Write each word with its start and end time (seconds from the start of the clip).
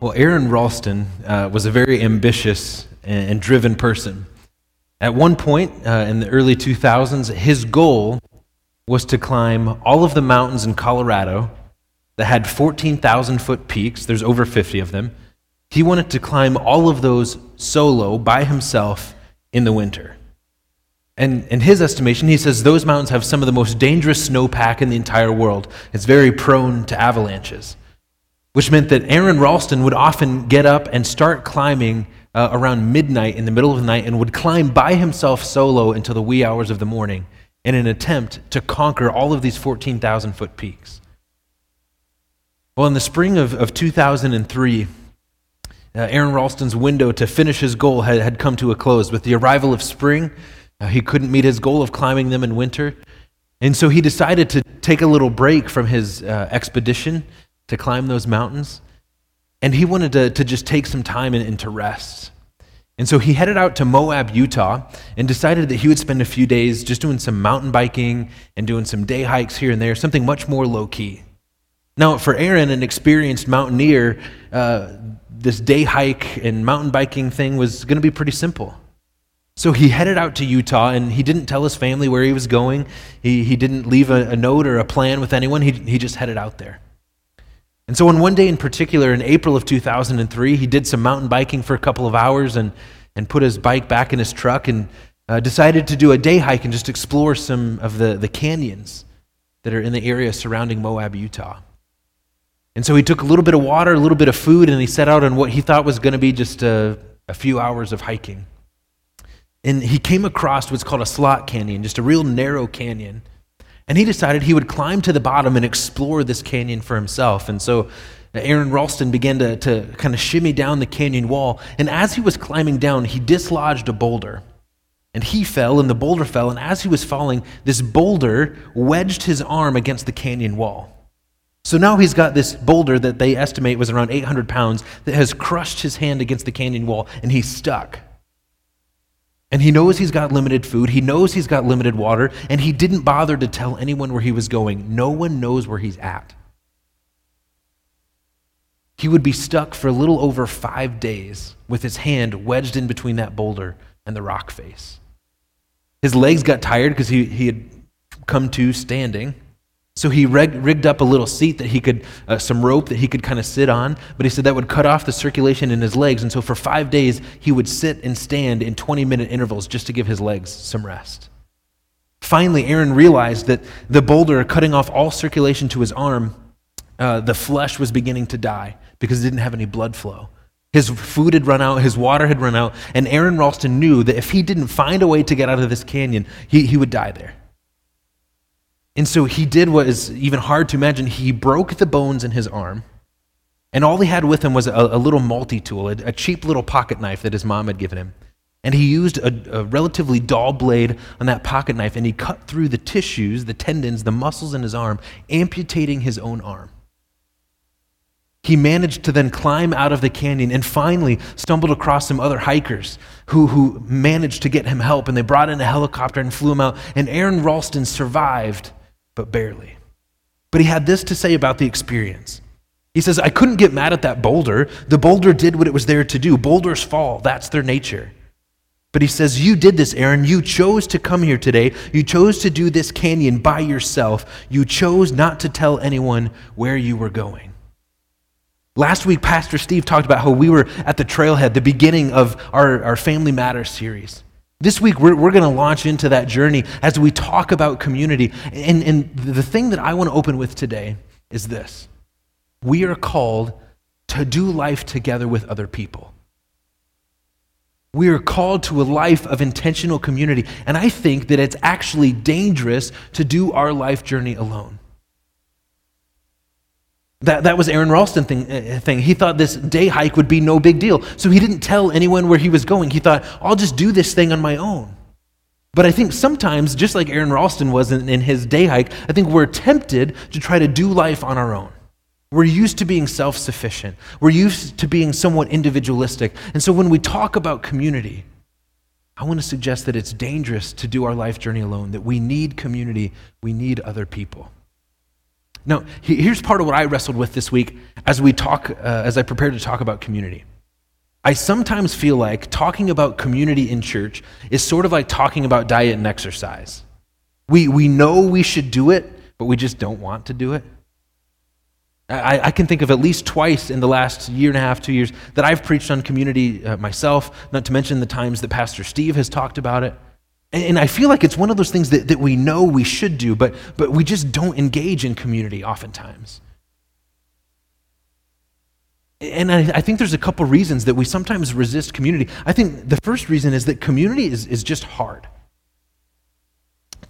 Well, 0.00 0.14
Aron 0.16 0.48
Ralston 0.48 1.08
uh, 1.26 1.50
was 1.52 1.66
a 1.66 1.70
very 1.70 2.02
ambitious 2.02 2.88
and, 3.04 3.32
and, 3.32 3.40
driven 3.40 3.74
person. 3.74 4.24
At 4.98 5.14
one 5.14 5.36
point 5.36 5.86
uh, 5.86 6.06
in 6.08 6.20
the 6.20 6.28
early 6.30 6.56
2000s, 6.56 7.30
his 7.34 7.66
goal 7.66 8.18
was 8.88 9.04
to 9.04 9.18
climb 9.18 9.68
all 9.84 10.02
of 10.02 10.14
the 10.14 10.22
mountains 10.22 10.64
in 10.64 10.72
Colorado 10.72 11.50
that 12.16 12.24
had 12.24 12.48
14,000 12.48 13.42
foot 13.42 13.68
peaks. 13.68 14.06
There's 14.06 14.22
over 14.22 14.46
50 14.46 14.78
of 14.78 14.90
them. 14.90 15.14
He 15.68 15.82
wanted 15.82 16.08
to 16.10 16.18
climb 16.18 16.56
all 16.56 16.88
of 16.88 17.02
those 17.02 17.36
solo 17.56 18.16
by 18.16 18.44
himself 18.44 19.14
in 19.52 19.64
the 19.64 19.72
winter. 19.72 20.16
And 21.18 21.46
in 21.48 21.60
his 21.60 21.82
estimation, 21.82 22.26
he 22.28 22.38
says 22.38 22.62
those 22.62 22.86
mountains 22.86 23.10
have 23.10 23.26
some 23.26 23.42
of 23.42 23.46
the 23.46 23.52
most 23.52 23.78
dangerous 23.78 24.30
snowpack 24.30 24.80
in 24.80 24.88
the 24.88 24.96
entire 24.96 25.30
world. 25.30 25.68
It's 25.92 26.06
very 26.06 26.32
prone 26.32 26.86
to 26.86 26.98
avalanches 26.98 27.76
which 28.52 28.70
meant 28.70 28.88
that 28.88 29.04
Aron 29.04 29.38
Ralston 29.38 29.84
would 29.84 29.94
often 29.94 30.48
get 30.48 30.66
up 30.66 30.88
and 30.92 31.06
start 31.06 31.44
climbing 31.44 32.06
uh, 32.34 32.48
around 32.52 32.92
midnight 32.92 33.36
in 33.36 33.44
the 33.44 33.50
middle 33.50 33.72
of 33.72 33.78
the 33.78 33.86
night 33.86 34.06
and 34.06 34.18
would 34.18 34.32
climb 34.32 34.68
by 34.68 34.94
himself 34.94 35.44
solo 35.44 35.92
until 35.92 36.14
the 36.14 36.22
wee 36.22 36.44
hours 36.44 36.70
of 36.70 36.78
the 36.78 36.86
morning 36.86 37.26
in 37.64 37.74
an 37.74 37.86
attempt 37.86 38.40
to 38.50 38.60
conquer 38.60 39.10
all 39.10 39.32
of 39.32 39.42
these 39.42 39.56
14,000 39.56 40.32
foot 40.32 40.56
peaks. 40.56 41.00
Well, 42.76 42.86
in 42.86 42.94
the 42.94 43.00
spring 43.00 43.36
of, 43.36 43.52
of 43.52 43.74
2003, 43.74 44.86
uh, 45.92 45.98
Aron 45.98 46.32
Ralston's 46.32 46.76
window 46.76 47.12
to 47.12 47.26
finish 47.26 47.60
his 47.60 47.74
goal 47.74 48.02
had, 48.02 48.20
had 48.20 48.38
come 48.38 48.56
to 48.56 48.70
a 48.70 48.76
close. 48.76 49.10
With 49.10 49.24
the 49.24 49.34
arrival 49.34 49.74
of 49.74 49.82
spring, 49.82 50.30
uh, 50.80 50.86
he 50.86 51.02
couldn't 51.02 51.30
meet 51.30 51.44
his 51.44 51.58
goal 51.58 51.82
of 51.82 51.92
climbing 51.92 52.30
them 52.30 52.44
in 52.44 52.56
winter. 52.56 52.96
And 53.60 53.76
so 53.76 53.88
he 53.88 54.00
decided 54.00 54.48
to 54.50 54.62
take 54.80 55.02
a 55.02 55.06
little 55.06 55.30
break 55.30 55.68
from 55.68 55.86
his 55.86 56.22
uh, 56.22 56.48
expedition 56.50 57.24
to 57.70 57.76
climb 57.76 58.06
those 58.06 58.26
mountains. 58.26 58.80
And 59.62 59.74
he 59.74 59.84
wanted 59.84 60.12
to, 60.12 60.30
to 60.30 60.44
just 60.44 60.66
take 60.66 60.86
some 60.86 61.02
time 61.02 61.34
and, 61.34 61.46
and 61.46 61.58
to 61.60 61.70
rest. 61.70 62.30
And 62.98 63.08
so 63.08 63.18
he 63.18 63.32
headed 63.32 63.56
out 63.56 63.76
to 63.76 63.84
Moab, 63.86 64.30
Utah, 64.34 64.82
and 65.16 65.26
decided 65.26 65.70
that 65.70 65.76
he 65.76 65.88
would 65.88 65.98
spend 65.98 66.20
a 66.20 66.26
few 66.26 66.46
days 66.46 66.84
just 66.84 67.00
doing 67.00 67.18
some 67.18 67.40
mountain 67.40 67.70
biking 67.70 68.30
and 68.56 68.66
doing 68.66 68.84
some 68.84 69.06
day 69.06 69.22
hikes 69.22 69.56
here 69.56 69.70
and 69.70 69.80
there, 69.80 69.94
something 69.94 70.26
much 70.26 70.48
more 70.48 70.66
low 70.66 70.86
key. 70.86 71.22
Now, 71.96 72.18
for 72.18 72.34
Aron, 72.36 72.70
an 72.70 72.82
experienced 72.82 73.48
mountaineer, 73.48 74.20
uh, 74.52 74.92
this 75.30 75.60
day 75.60 75.84
hike 75.84 76.44
and 76.44 76.64
mountain 76.64 76.90
biking 76.90 77.30
thing 77.30 77.56
was 77.56 77.84
going 77.86 77.96
to 77.96 78.02
be 78.02 78.10
pretty 78.10 78.32
simple. 78.32 78.74
So 79.56 79.72
he 79.72 79.88
headed 79.88 80.16
out 80.16 80.36
to 80.36 80.44
Utah 80.44 80.90
and 80.90 81.12
he 81.12 81.22
didn't 81.22 81.46
tell 81.46 81.64
his 81.64 81.76
family 81.76 82.08
where 82.08 82.22
he 82.22 82.32
was 82.32 82.46
going. 82.46 82.86
He, 83.22 83.44
he 83.44 83.56
didn't 83.56 83.86
leave 83.86 84.10
a, 84.10 84.30
a 84.30 84.36
note 84.36 84.66
or 84.66 84.78
a 84.78 84.84
plan 84.84 85.20
with 85.20 85.32
anyone. 85.32 85.62
He, 85.62 85.72
he 85.72 85.98
just 85.98 86.16
headed 86.16 86.38
out 86.38 86.58
there. 86.58 86.80
And 87.90 87.96
so, 87.96 88.06
on 88.06 88.20
one 88.20 88.36
day 88.36 88.46
in 88.46 88.56
particular, 88.56 89.12
in 89.12 89.20
April 89.20 89.56
of 89.56 89.64
2003, 89.64 90.54
he 90.54 90.68
did 90.68 90.86
some 90.86 91.02
mountain 91.02 91.26
biking 91.26 91.60
for 91.60 91.74
a 91.74 91.78
couple 91.80 92.06
of 92.06 92.14
hours 92.14 92.54
and, 92.54 92.70
and 93.16 93.28
put 93.28 93.42
his 93.42 93.58
bike 93.58 93.88
back 93.88 94.12
in 94.12 94.20
his 94.20 94.32
truck 94.32 94.68
and 94.68 94.88
uh, 95.28 95.40
decided 95.40 95.88
to 95.88 95.96
do 95.96 96.12
a 96.12 96.16
day 96.16 96.38
hike 96.38 96.62
and 96.62 96.72
just 96.72 96.88
explore 96.88 97.34
some 97.34 97.80
of 97.80 97.98
the, 97.98 98.16
the 98.16 98.28
canyons 98.28 99.06
that 99.64 99.74
are 99.74 99.80
in 99.80 99.92
the 99.92 100.06
area 100.06 100.32
surrounding 100.32 100.80
Moab, 100.80 101.16
Utah. 101.16 101.58
And 102.76 102.86
so 102.86 102.94
he 102.94 103.02
took 103.02 103.22
a 103.22 103.24
little 103.24 103.42
bit 103.42 103.54
of 103.54 103.62
water, 103.64 103.92
a 103.92 103.98
little 103.98 104.16
bit 104.16 104.28
of 104.28 104.36
food, 104.36 104.70
and 104.70 104.80
he 104.80 104.86
set 104.86 105.08
out 105.08 105.24
on 105.24 105.34
what 105.34 105.50
he 105.50 105.60
thought 105.60 105.84
was 105.84 105.98
going 105.98 106.12
to 106.12 106.18
be 106.18 106.30
just 106.30 106.62
a, 106.62 106.96
a 107.26 107.34
few 107.34 107.58
hours 107.58 107.92
of 107.92 108.02
hiking. 108.02 108.46
And 109.64 109.82
he 109.82 109.98
came 109.98 110.24
across 110.24 110.70
what's 110.70 110.84
called 110.84 111.02
a 111.02 111.06
slot 111.06 111.48
canyon, 111.48 111.82
just 111.82 111.98
a 111.98 112.02
real 112.02 112.22
narrow 112.22 112.68
canyon. 112.68 113.22
And 113.90 113.98
he 113.98 114.04
decided 114.04 114.44
he 114.44 114.54
would 114.54 114.68
climb 114.68 115.02
to 115.02 115.12
the 115.12 115.18
bottom 115.18 115.56
and 115.56 115.64
explore 115.64 116.22
this 116.22 116.42
canyon 116.42 116.80
for 116.80 116.94
himself. 116.94 117.48
And 117.48 117.60
so 117.60 117.90
Aron 118.32 118.70
Ralston 118.70 119.10
began 119.10 119.40
to, 119.40 119.56
to 119.56 119.84
kind 119.98 120.14
of 120.14 120.20
shimmy 120.20 120.52
down 120.52 120.78
the 120.78 120.86
canyon 120.86 121.26
wall. 121.26 121.58
And 121.76 121.90
as 121.90 122.14
he 122.14 122.20
was 122.20 122.36
climbing 122.36 122.78
down, 122.78 123.04
he 123.04 123.18
dislodged 123.18 123.88
a 123.88 123.92
boulder. 123.92 124.44
And 125.12 125.24
he 125.24 125.42
fell, 125.42 125.80
and 125.80 125.90
the 125.90 125.96
boulder 125.96 126.24
fell. 126.24 126.50
And 126.50 126.58
as 126.60 126.82
he 126.82 126.88
was 126.88 127.02
falling, 127.02 127.42
this 127.64 127.82
boulder 127.82 128.56
wedged 128.76 129.24
his 129.24 129.42
arm 129.42 129.74
against 129.74 130.06
the 130.06 130.12
canyon 130.12 130.56
wall. 130.56 130.96
So 131.64 131.76
now 131.76 131.96
he's 131.96 132.14
got 132.14 132.32
this 132.32 132.54
boulder 132.54 132.96
that 132.96 133.18
they 133.18 133.34
estimate 133.34 133.76
was 133.76 133.90
around 133.90 134.12
800 134.12 134.48
pounds 134.48 134.84
that 135.04 135.16
has 135.16 135.34
crushed 135.34 135.82
his 135.82 135.96
hand 135.96 136.20
against 136.20 136.44
the 136.44 136.52
canyon 136.52 136.86
wall, 136.86 137.08
and 137.24 137.32
he's 137.32 137.48
stuck. 137.48 137.98
And 139.50 139.60
he 139.60 139.72
knows 139.72 139.98
he's 139.98 140.12
got 140.12 140.30
limited 140.30 140.64
food. 140.64 140.90
He 140.90 141.00
knows 141.00 141.34
he's 141.34 141.48
got 141.48 141.64
limited 141.64 141.96
water. 141.96 142.30
And 142.48 142.60
he 142.60 142.72
didn't 142.72 143.00
bother 143.00 143.36
to 143.36 143.48
tell 143.48 143.76
anyone 143.76 144.12
where 144.12 144.22
he 144.22 144.32
was 144.32 144.48
going. 144.48 144.94
No 144.94 145.10
one 145.10 145.40
knows 145.40 145.66
where 145.66 145.78
he's 145.78 145.98
at. 145.98 146.34
He 148.96 149.08
would 149.08 149.22
be 149.22 149.32
stuck 149.32 149.74
for 149.74 149.88
a 149.88 149.92
little 149.92 150.20
over 150.20 150.46
five 150.46 151.00
days 151.00 151.56
with 151.68 151.82
his 151.82 151.98
hand 151.98 152.44
wedged 152.44 152.76
in 152.76 152.86
between 152.86 153.16
that 153.16 153.34
boulder 153.34 153.76
and 154.04 154.14
the 154.14 154.22
rock 154.22 154.50
face. 154.50 155.00
His 156.02 156.14
legs 156.14 156.42
got 156.42 156.62
tired 156.62 156.90
because 156.90 157.08
he, 157.08 157.24
he 157.24 157.46
had 157.46 157.64
come 158.26 158.50
to 158.50 158.72
standing. 158.72 159.34
So 160.00 160.08
he 160.08 160.24
rigged 160.24 160.86
up 160.86 161.02
a 161.02 161.04
little 161.04 161.26
seat 161.26 161.58
that 161.58 161.66
he 161.66 161.78
could, 161.78 162.06
uh, 162.26 162.38
some 162.38 162.64
rope 162.64 162.88
that 162.88 162.96
he 162.96 163.06
could 163.06 163.22
kind 163.22 163.38
of 163.38 163.44
sit 163.44 163.68
on, 163.68 163.98
but 164.16 164.24
he 164.24 164.30
said 164.30 164.44
that 164.44 164.54
would 164.54 164.66
cut 164.66 164.86
off 164.86 165.04
the 165.04 165.12
circulation 165.12 165.70
in 165.70 165.82
his 165.82 165.94
legs. 165.94 166.22
And 166.22 166.32
so 166.32 166.40
for 166.40 166.54
five 166.54 166.88
days, 166.88 167.20
he 167.38 167.52
would 167.52 167.68
sit 167.68 168.02
and 168.02 168.16
stand 168.16 168.62
in 168.62 168.74
20 168.74 169.04
minute 169.04 169.30
intervals 169.30 169.68
just 169.68 169.86
to 169.88 169.92
give 169.92 170.06
his 170.06 170.18
legs 170.18 170.50
some 170.50 170.86
rest. 170.86 171.28
Finally, 172.22 172.64
Aron 172.64 172.94
realized 172.94 173.46
that 173.48 173.60
the 173.90 174.00
boulder 174.00 174.42
cutting 174.42 174.72
off 174.72 174.88
all 174.88 175.10
circulation 175.10 175.68
to 175.68 175.80
his 175.80 175.92
arm, 175.92 176.34
uh, 176.98 177.20
the 177.20 177.34
flesh 177.34 177.78
was 177.78 177.92
beginning 177.92 178.26
to 178.28 178.38
die 178.38 178.78
because 179.00 179.20
it 179.20 179.24
didn't 179.24 179.40
have 179.40 179.52
any 179.52 179.66
blood 179.66 179.94
flow. 179.94 180.30
His 180.72 180.88
food 180.88 181.34
had 181.34 181.46
run 181.46 181.60
out, 181.60 181.82
his 181.82 181.98
water 181.98 182.26
had 182.26 182.40
run 182.40 182.56
out, 182.56 182.74
and 182.94 183.06
Aron 183.06 183.36
Ralston 183.36 183.78
knew 183.78 184.02
that 184.04 184.16
if 184.16 184.30
he 184.30 184.42
didn't 184.42 184.68
find 184.68 185.02
a 185.02 185.06
way 185.06 185.22
to 185.22 185.34
get 185.34 185.50
out 185.50 185.58
of 185.58 185.68
this 185.68 185.84
canyon, 185.84 186.24
he, 186.48 186.64
he 186.64 186.78
would 186.78 186.88
die 186.88 187.10
there. 187.10 187.34
And 189.00 189.08
so 189.08 189.24
he 189.24 189.46
did 189.46 189.70
what 189.70 189.86
is 189.86 190.12
even 190.12 190.40
hard 190.40 190.68
to 190.68 190.76
imagine. 190.76 191.06
He 191.06 191.32
broke 191.32 191.76
the 191.76 191.86
bones 191.86 192.22
in 192.22 192.32
his 192.32 192.46
arm, 192.46 192.84
and 193.72 193.82
all 193.82 193.96
he 193.96 194.06
had 194.06 194.26
with 194.26 194.44
him 194.44 194.52
was 194.52 194.66
a, 194.66 194.74
a 194.74 194.98
little 194.98 195.20
multi 195.20 195.58
tool, 195.58 195.88
a, 195.88 195.92
a, 195.92 196.12
cheap 196.12 196.44
little 196.44 196.62
pocket 196.62 197.00
knife 197.00 197.22
that 197.22 197.32
his 197.32 197.42
mom 197.42 197.68
had 197.68 197.78
given 197.78 197.96
him. 197.96 198.12
And 198.62 198.74
he 198.74 198.90
used 198.90 199.16
a, 199.16 199.60
a 199.60 199.64
relatively 199.64 200.20
dull 200.20 200.52
blade 200.52 200.98
on 201.18 201.24
that 201.28 201.42
pocket 201.42 201.76
knife, 201.76 201.96
and 201.96 202.04
he 202.04 202.12
cut 202.12 202.46
through 202.46 202.68
the 202.68 202.76
tissues, 202.76 203.46
the 203.46 203.54
tendons, 203.54 204.04
the 204.04 204.12
muscles 204.12 204.52
in 204.52 204.62
his 204.62 204.74
arm, 204.74 205.00
amputating 205.30 206.02
his 206.02 206.18
own 206.18 206.42
arm. 206.42 206.68
He 208.42 208.54
managed 208.54 209.02
to 209.04 209.12
then 209.12 209.30
climb 209.30 209.72
out 209.72 209.94
of 209.94 210.02
the 210.02 210.10
canyon 210.10 210.52
and 210.52 210.62
finally 210.62 211.18
stumbled 211.36 211.70
across 211.70 212.06
some 212.06 212.20
other 212.20 212.40
hikers 212.40 212.98
who, 213.28 213.46
who 213.46 213.82
managed 213.88 214.42
to 214.42 214.50
get 214.50 214.66
him 214.66 214.80
help. 214.80 215.08
And 215.08 215.16
they 215.16 215.22
brought 215.22 215.48
in 215.48 215.58
a 215.58 215.64
helicopter 215.64 216.20
and 216.20 216.34
flew 216.34 216.52
him 216.52 216.60
out. 216.60 216.76
And 216.94 217.08
Aron 217.08 217.42
Ralston 217.42 217.86
survived 217.86 218.72
but 219.20 219.30
barely. 219.30 219.76
But 220.50 220.62
he 220.62 220.66
had 220.66 220.86
this 220.86 221.04
to 221.04 221.14
say 221.14 221.34
about 221.34 221.58
the 221.58 221.66
experience. 221.66 222.40
He 222.94 223.02
says, 223.02 223.18
I 223.18 223.28
couldn't 223.28 223.56
get 223.56 223.70
mad 223.70 223.92
at 223.92 224.00
that 224.00 224.22
boulder. 224.22 224.70
The 224.88 224.96
boulder 224.96 225.34
did 225.34 225.56
what 225.56 225.66
it 225.66 225.74
was 225.74 225.84
there 225.84 226.04
to 226.04 226.18
do. 226.18 226.38
Boulders 226.38 226.82
fall, 226.82 227.18
that's 227.18 227.50
their 227.50 227.62
nature. 227.62 228.12
But 228.92 229.02
he 229.02 229.08
says, 229.08 229.44
You 229.44 229.56
did 229.56 229.76
this, 229.76 229.92
Aron. 229.92 230.24
You 230.24 230.40
chose 230.40 230.86
to 230.86 230.98
come 230.98 231.22
here 231.22 231.36
today. 231.36 231.74
You 231.92 232.02
chose 232.02 232.38
to 232.38 232.48
do 232.48 232.70
this 232.70 232.90
canyon 232.90 233.40
by 233.40 233.60
yourself. 233.60 234.24
You 234.48 234.64
chose 234.64 235.12
not 235.12 235.38
to 235.40 235.50
tell 235.50 235.78
anyone 235.80 236.30
where 236.54 236.78
you 236.78 236.96
were 236.96 237.10
going. 237.10 237.52
Last 238.74 239.04
week, 239.04 239.20
Pastor 239.20 239.58
Steve 239.58 239.84
talked 239.84 240.06
about 240.06 240.22
how 240.24 240.30
we 240.30 240.48
were 240.48 240.66
at 240.86 240.96
the 240.96 241.04
trailhead, 241.04 241.52
the 241.52 241.60
beginning 241.60 242.10
of 242.12 242.42
our, 242.54 242.82
our 242.82 242.96
Family 242.96 243.32
Matters 243.32 243.70
series. 243.70 244.24
This 244.62 244.78
week, 244.78 245.00
we're, 245.00 245.16
we're 245.16 245.30
going 245.30 245.42
to 245.42 245.48
launch 245.48 245.86
into 245.86 246.10
that 246.10 246.28
journey 246.28 246.64
as 246.82 246.98
we 246.98 247.10
talk 247.10 247.50
about 247.50 247.80
community. 247.80 248.32
And, 248.52 248.82
and 248.82 249.16
the 249.16 249.42
thing 249.42 249.70
that 249.70 249.78
I 249.78 249.94
want 249.94 250.10
to 250.10 250.14
open 250.14 250.36
with 250.36 250.54
today 250.54 250.96
is 251.30 251.48
this 251.48 251.88
we 252.62 252.84
are 252.84 252.94
called 252.94 253.54
to 254.08 254.24
do 254.24 254.50
life 254.50 254.84
together 254.84 255.26
with 255.26 255.46
other 255.48 255.66
people. 255.66 256.12
We 257.94 258.08
are 258.08 258.18
called 258.18 258.64
to 258.64 258.82
a 258.82 258.84
life 258.84 259.26
of 259.26 259.40
intentional 259.40 259.98
community. 259.98 260.44
And 260.66 260.76
I 260.76 260.90
think 260.90 261.28
that 261.28 261.38
it's 261.38 261.56
actually 261.62 262.12
dangerous 262.12 262.92
to 263.14 263.24
do 263.24 263.52
our 263.52 263.72
life 263.72 264.04
journey 264.04 264.34
alone. 264.34 264.79
That, 267.22 267.44
that 267.44 267.58
was 267.58 267.68
Aron 267.68 267.90
Ralston 267.90 268.24
thing, 268.24 268.50
uh, 268.50 268.80
thing. 268.80 269.00
He 269.00 269.12
thought 269.12 269.36
this 269.36 269.54
day 269.54 269.88
hike 269.88 270.16
would 270.16 270.28
be 270.28 270.40
no 270.40 270.58
big 270.58 270.78
deal. 270.78 271.02
So 271.18 271.28
he 271.28 271.38
didn't 271.38 271.60
tell 271.60 271.90
anyone 271.90 272.28
where 272.28 272.38
he 272.38 272.48
was 272.48 272.64
going. 272.64 272.90
He 272.90 272.98
thought, 272.98 273.24
I'll 273.42 273.56
just 273.56 273.76
do 273.76 273.92
this 273.92 274.14
thing 274.14 274.32
on 274.32 274.40
my 274.40 274.56
own. 274.56 274.96
But 275.72 275.86
I 275.86 275.92
think 275.92 276.12
sometimes, 276.12 276.74
just 276.74 276.94
like 276.94 277.10
Aron 277.10 277.32
Ralston 277.32 277.70
was 277.70 277.92
in, 277.92 278.08
in 278.08 278.22
his 278.22 278.46
day 278.46 278.66
hike, 278.66 278.90
I 279.08 279.12
think 279.12 279.28
we're 279.28 279.46
tempted 279.46 280.16
to 280.32 280.40
try 280.40 280.58
to 280.58 280.66
do 280.66 280.88
life 280.88 281.22
on 281.22 281.38
our 281.38 281.54
own. 281.54 281.70
We're 282.32 282.44
used 282.44 282.78
to 282.78 282.84
being 282.84 283.06
self 283.06 283.36
sufficient, 283.36 283.96
we're 284.20 284.30
used 284.30 284.78
to 284.78 284.88
being 284.88 285.12
somewhat 285.12 285.48
individualistic. 285.48 286.34
And 286.54 286.62
so 286.62 286.72
when 286.72 286.88
we 286.88 286.98
talk 286.98 287.36
about 287.36 287.62
community, 287.62 288.24
I 289.16 289.24
want 289.24 289.38
to 289.38 289.46
suggest 289.46 289.86
that 289.86 289.96
it's 289.96 290.12
dangerous 290.12 290.72
to 290.74 290.88
do 290.88 291.04
our 291.04 291.14
life 291.14 291.38
journey 291.38 291.60
alone, 291.60 291.90
that 291.90 292.00
we 292.00 292.18
need 292.18 292.56
community, 292.56 293.12
we 293.42 293.52
need 293.52 293.78
other 293.80 294.06
people. 294.06 294.50
Now, 295.66 295.84
here's 296.00 296.40
part 296.40 296.60
of 296.60 296.66
what 296.66 296.74
I 296.74 296.84
wrestled 296.84 297.16
with 297.16 297.34
this 297.34 297.52
week 297.52 297.76
as 298.06 298.20
we 298.20 298.32
talk, 298.32 298.70
uh, 298.70 298.74
as 298.82 299.18
I 299.18 299.22
prepared 299.22 299.52
to 299.52 299.60
talk 299.60 299.80
about 299.80 300.00
community. 300.00 300.44
I 301.22 301.34
sometimes 301.34 301.94
feel 301.94 302.16
like 302.16 302.50
talking 302.50 302.88
about 302.88 303.18
community 303.18 303.70
in 303.70 303.82
church 303.82 304.22
is 304.50 304.62
sort 304.62 304.86
of 304.86 304.92
like 304.92 305.06
talking 305.06 305.44
about 305.44 305.68
diet 305.68 305.94
and 305.94 306.06
exercise. 306.06 306.82
We, 307.48 307.68
we 307.68 307.88
know 307.88 308.20
we 308.20 308.42
should 308.42 308.70
do 308.70 308.90
it, 308.90 309.12
but 309.36 309.44
we 309.44 309.56
just 309.56 309.78
don't 309.78 310.00
want 310.00 310.26
to 310.26 310.34
do 310.34 310.54
it. 310.54 310.64
I, 312.08 312.40
I, 312.46 312.50
can 312.50 312.66
think 312.66 312.82
of 312.82 312.90
at 312.90 312.98
least 312.98 313.24
twice 313.24 313.70
in 313.70 313.78
the 313.78 313.86
last 313.86 314.28
year 314.28 314.50
and 314.50 314.56
a 314.56 314.60
half, 314.60 314.80
two 314.80 314.92
years, 314.92 315.12
that 315.34 315.44
I've 315.44 315.62
preached 315.62 315.92
on 315.92 316.02
community 316.02 316.64
uh, 316.66 316.76
myself, 316.76 317.48
not 317.52 317.64
to 317.66 317.72
mention 317.72 318.00
the 318.00 318.06
times 318.06 318.40
that 318.40 318.48
Pastor 318.48 318.82
Steve 318.82 319.14
has 319.14 319.28
talked 319.28 319.58
about 319.58 319.84
it. 319.84 319.94
And, 320.52 320.78
I 320.78 320.88
feel 320.88 321.08
like 321.08 321.22
it's 321.22 321.36
one 321.36 321.50
of 321.50 321.56
those 321.56 321.70
things 321.70 321.90
that, 321.90 322.08
that 322.08 322.18
we 322.18 322.34
know 322.34 322.64
we 322.64 322.82
should 322.82 323.18
do, 323.18 323.36
but, 323.36 323.54
but 323.76 323.92
we 323.92 324.02
just 324.02 324.32
don't 324.32 324.58
engage 324.58 325.04
in 325.04 325.14
community 325.14 325.62
oftentimes. 325.62 326.40
And 329.20 329.52
I, 329.52 329.70
I 329.74 329.80
think 329.80 329.98
there's 329.98 330.14
a 330.14 330.18
couple 330.18 330.44
reasons 330.46 330.86
that 330.86 330.94
we 330.94 331.04
sometimes 331.04 331.54
resist 331.54 331.94
community. 331.94 332.28
I 332.46 332.52
think 332.52 332.88
the 332.88 332.96
first 332.96 333.28
reason 333.28 333.52
is 333.52 333.66
that 333.66 333.80
community 333.80 334.26
is, 334.26 334.46
is 334.46 334.64
just 334.64 334.82
hard 334.82 335.28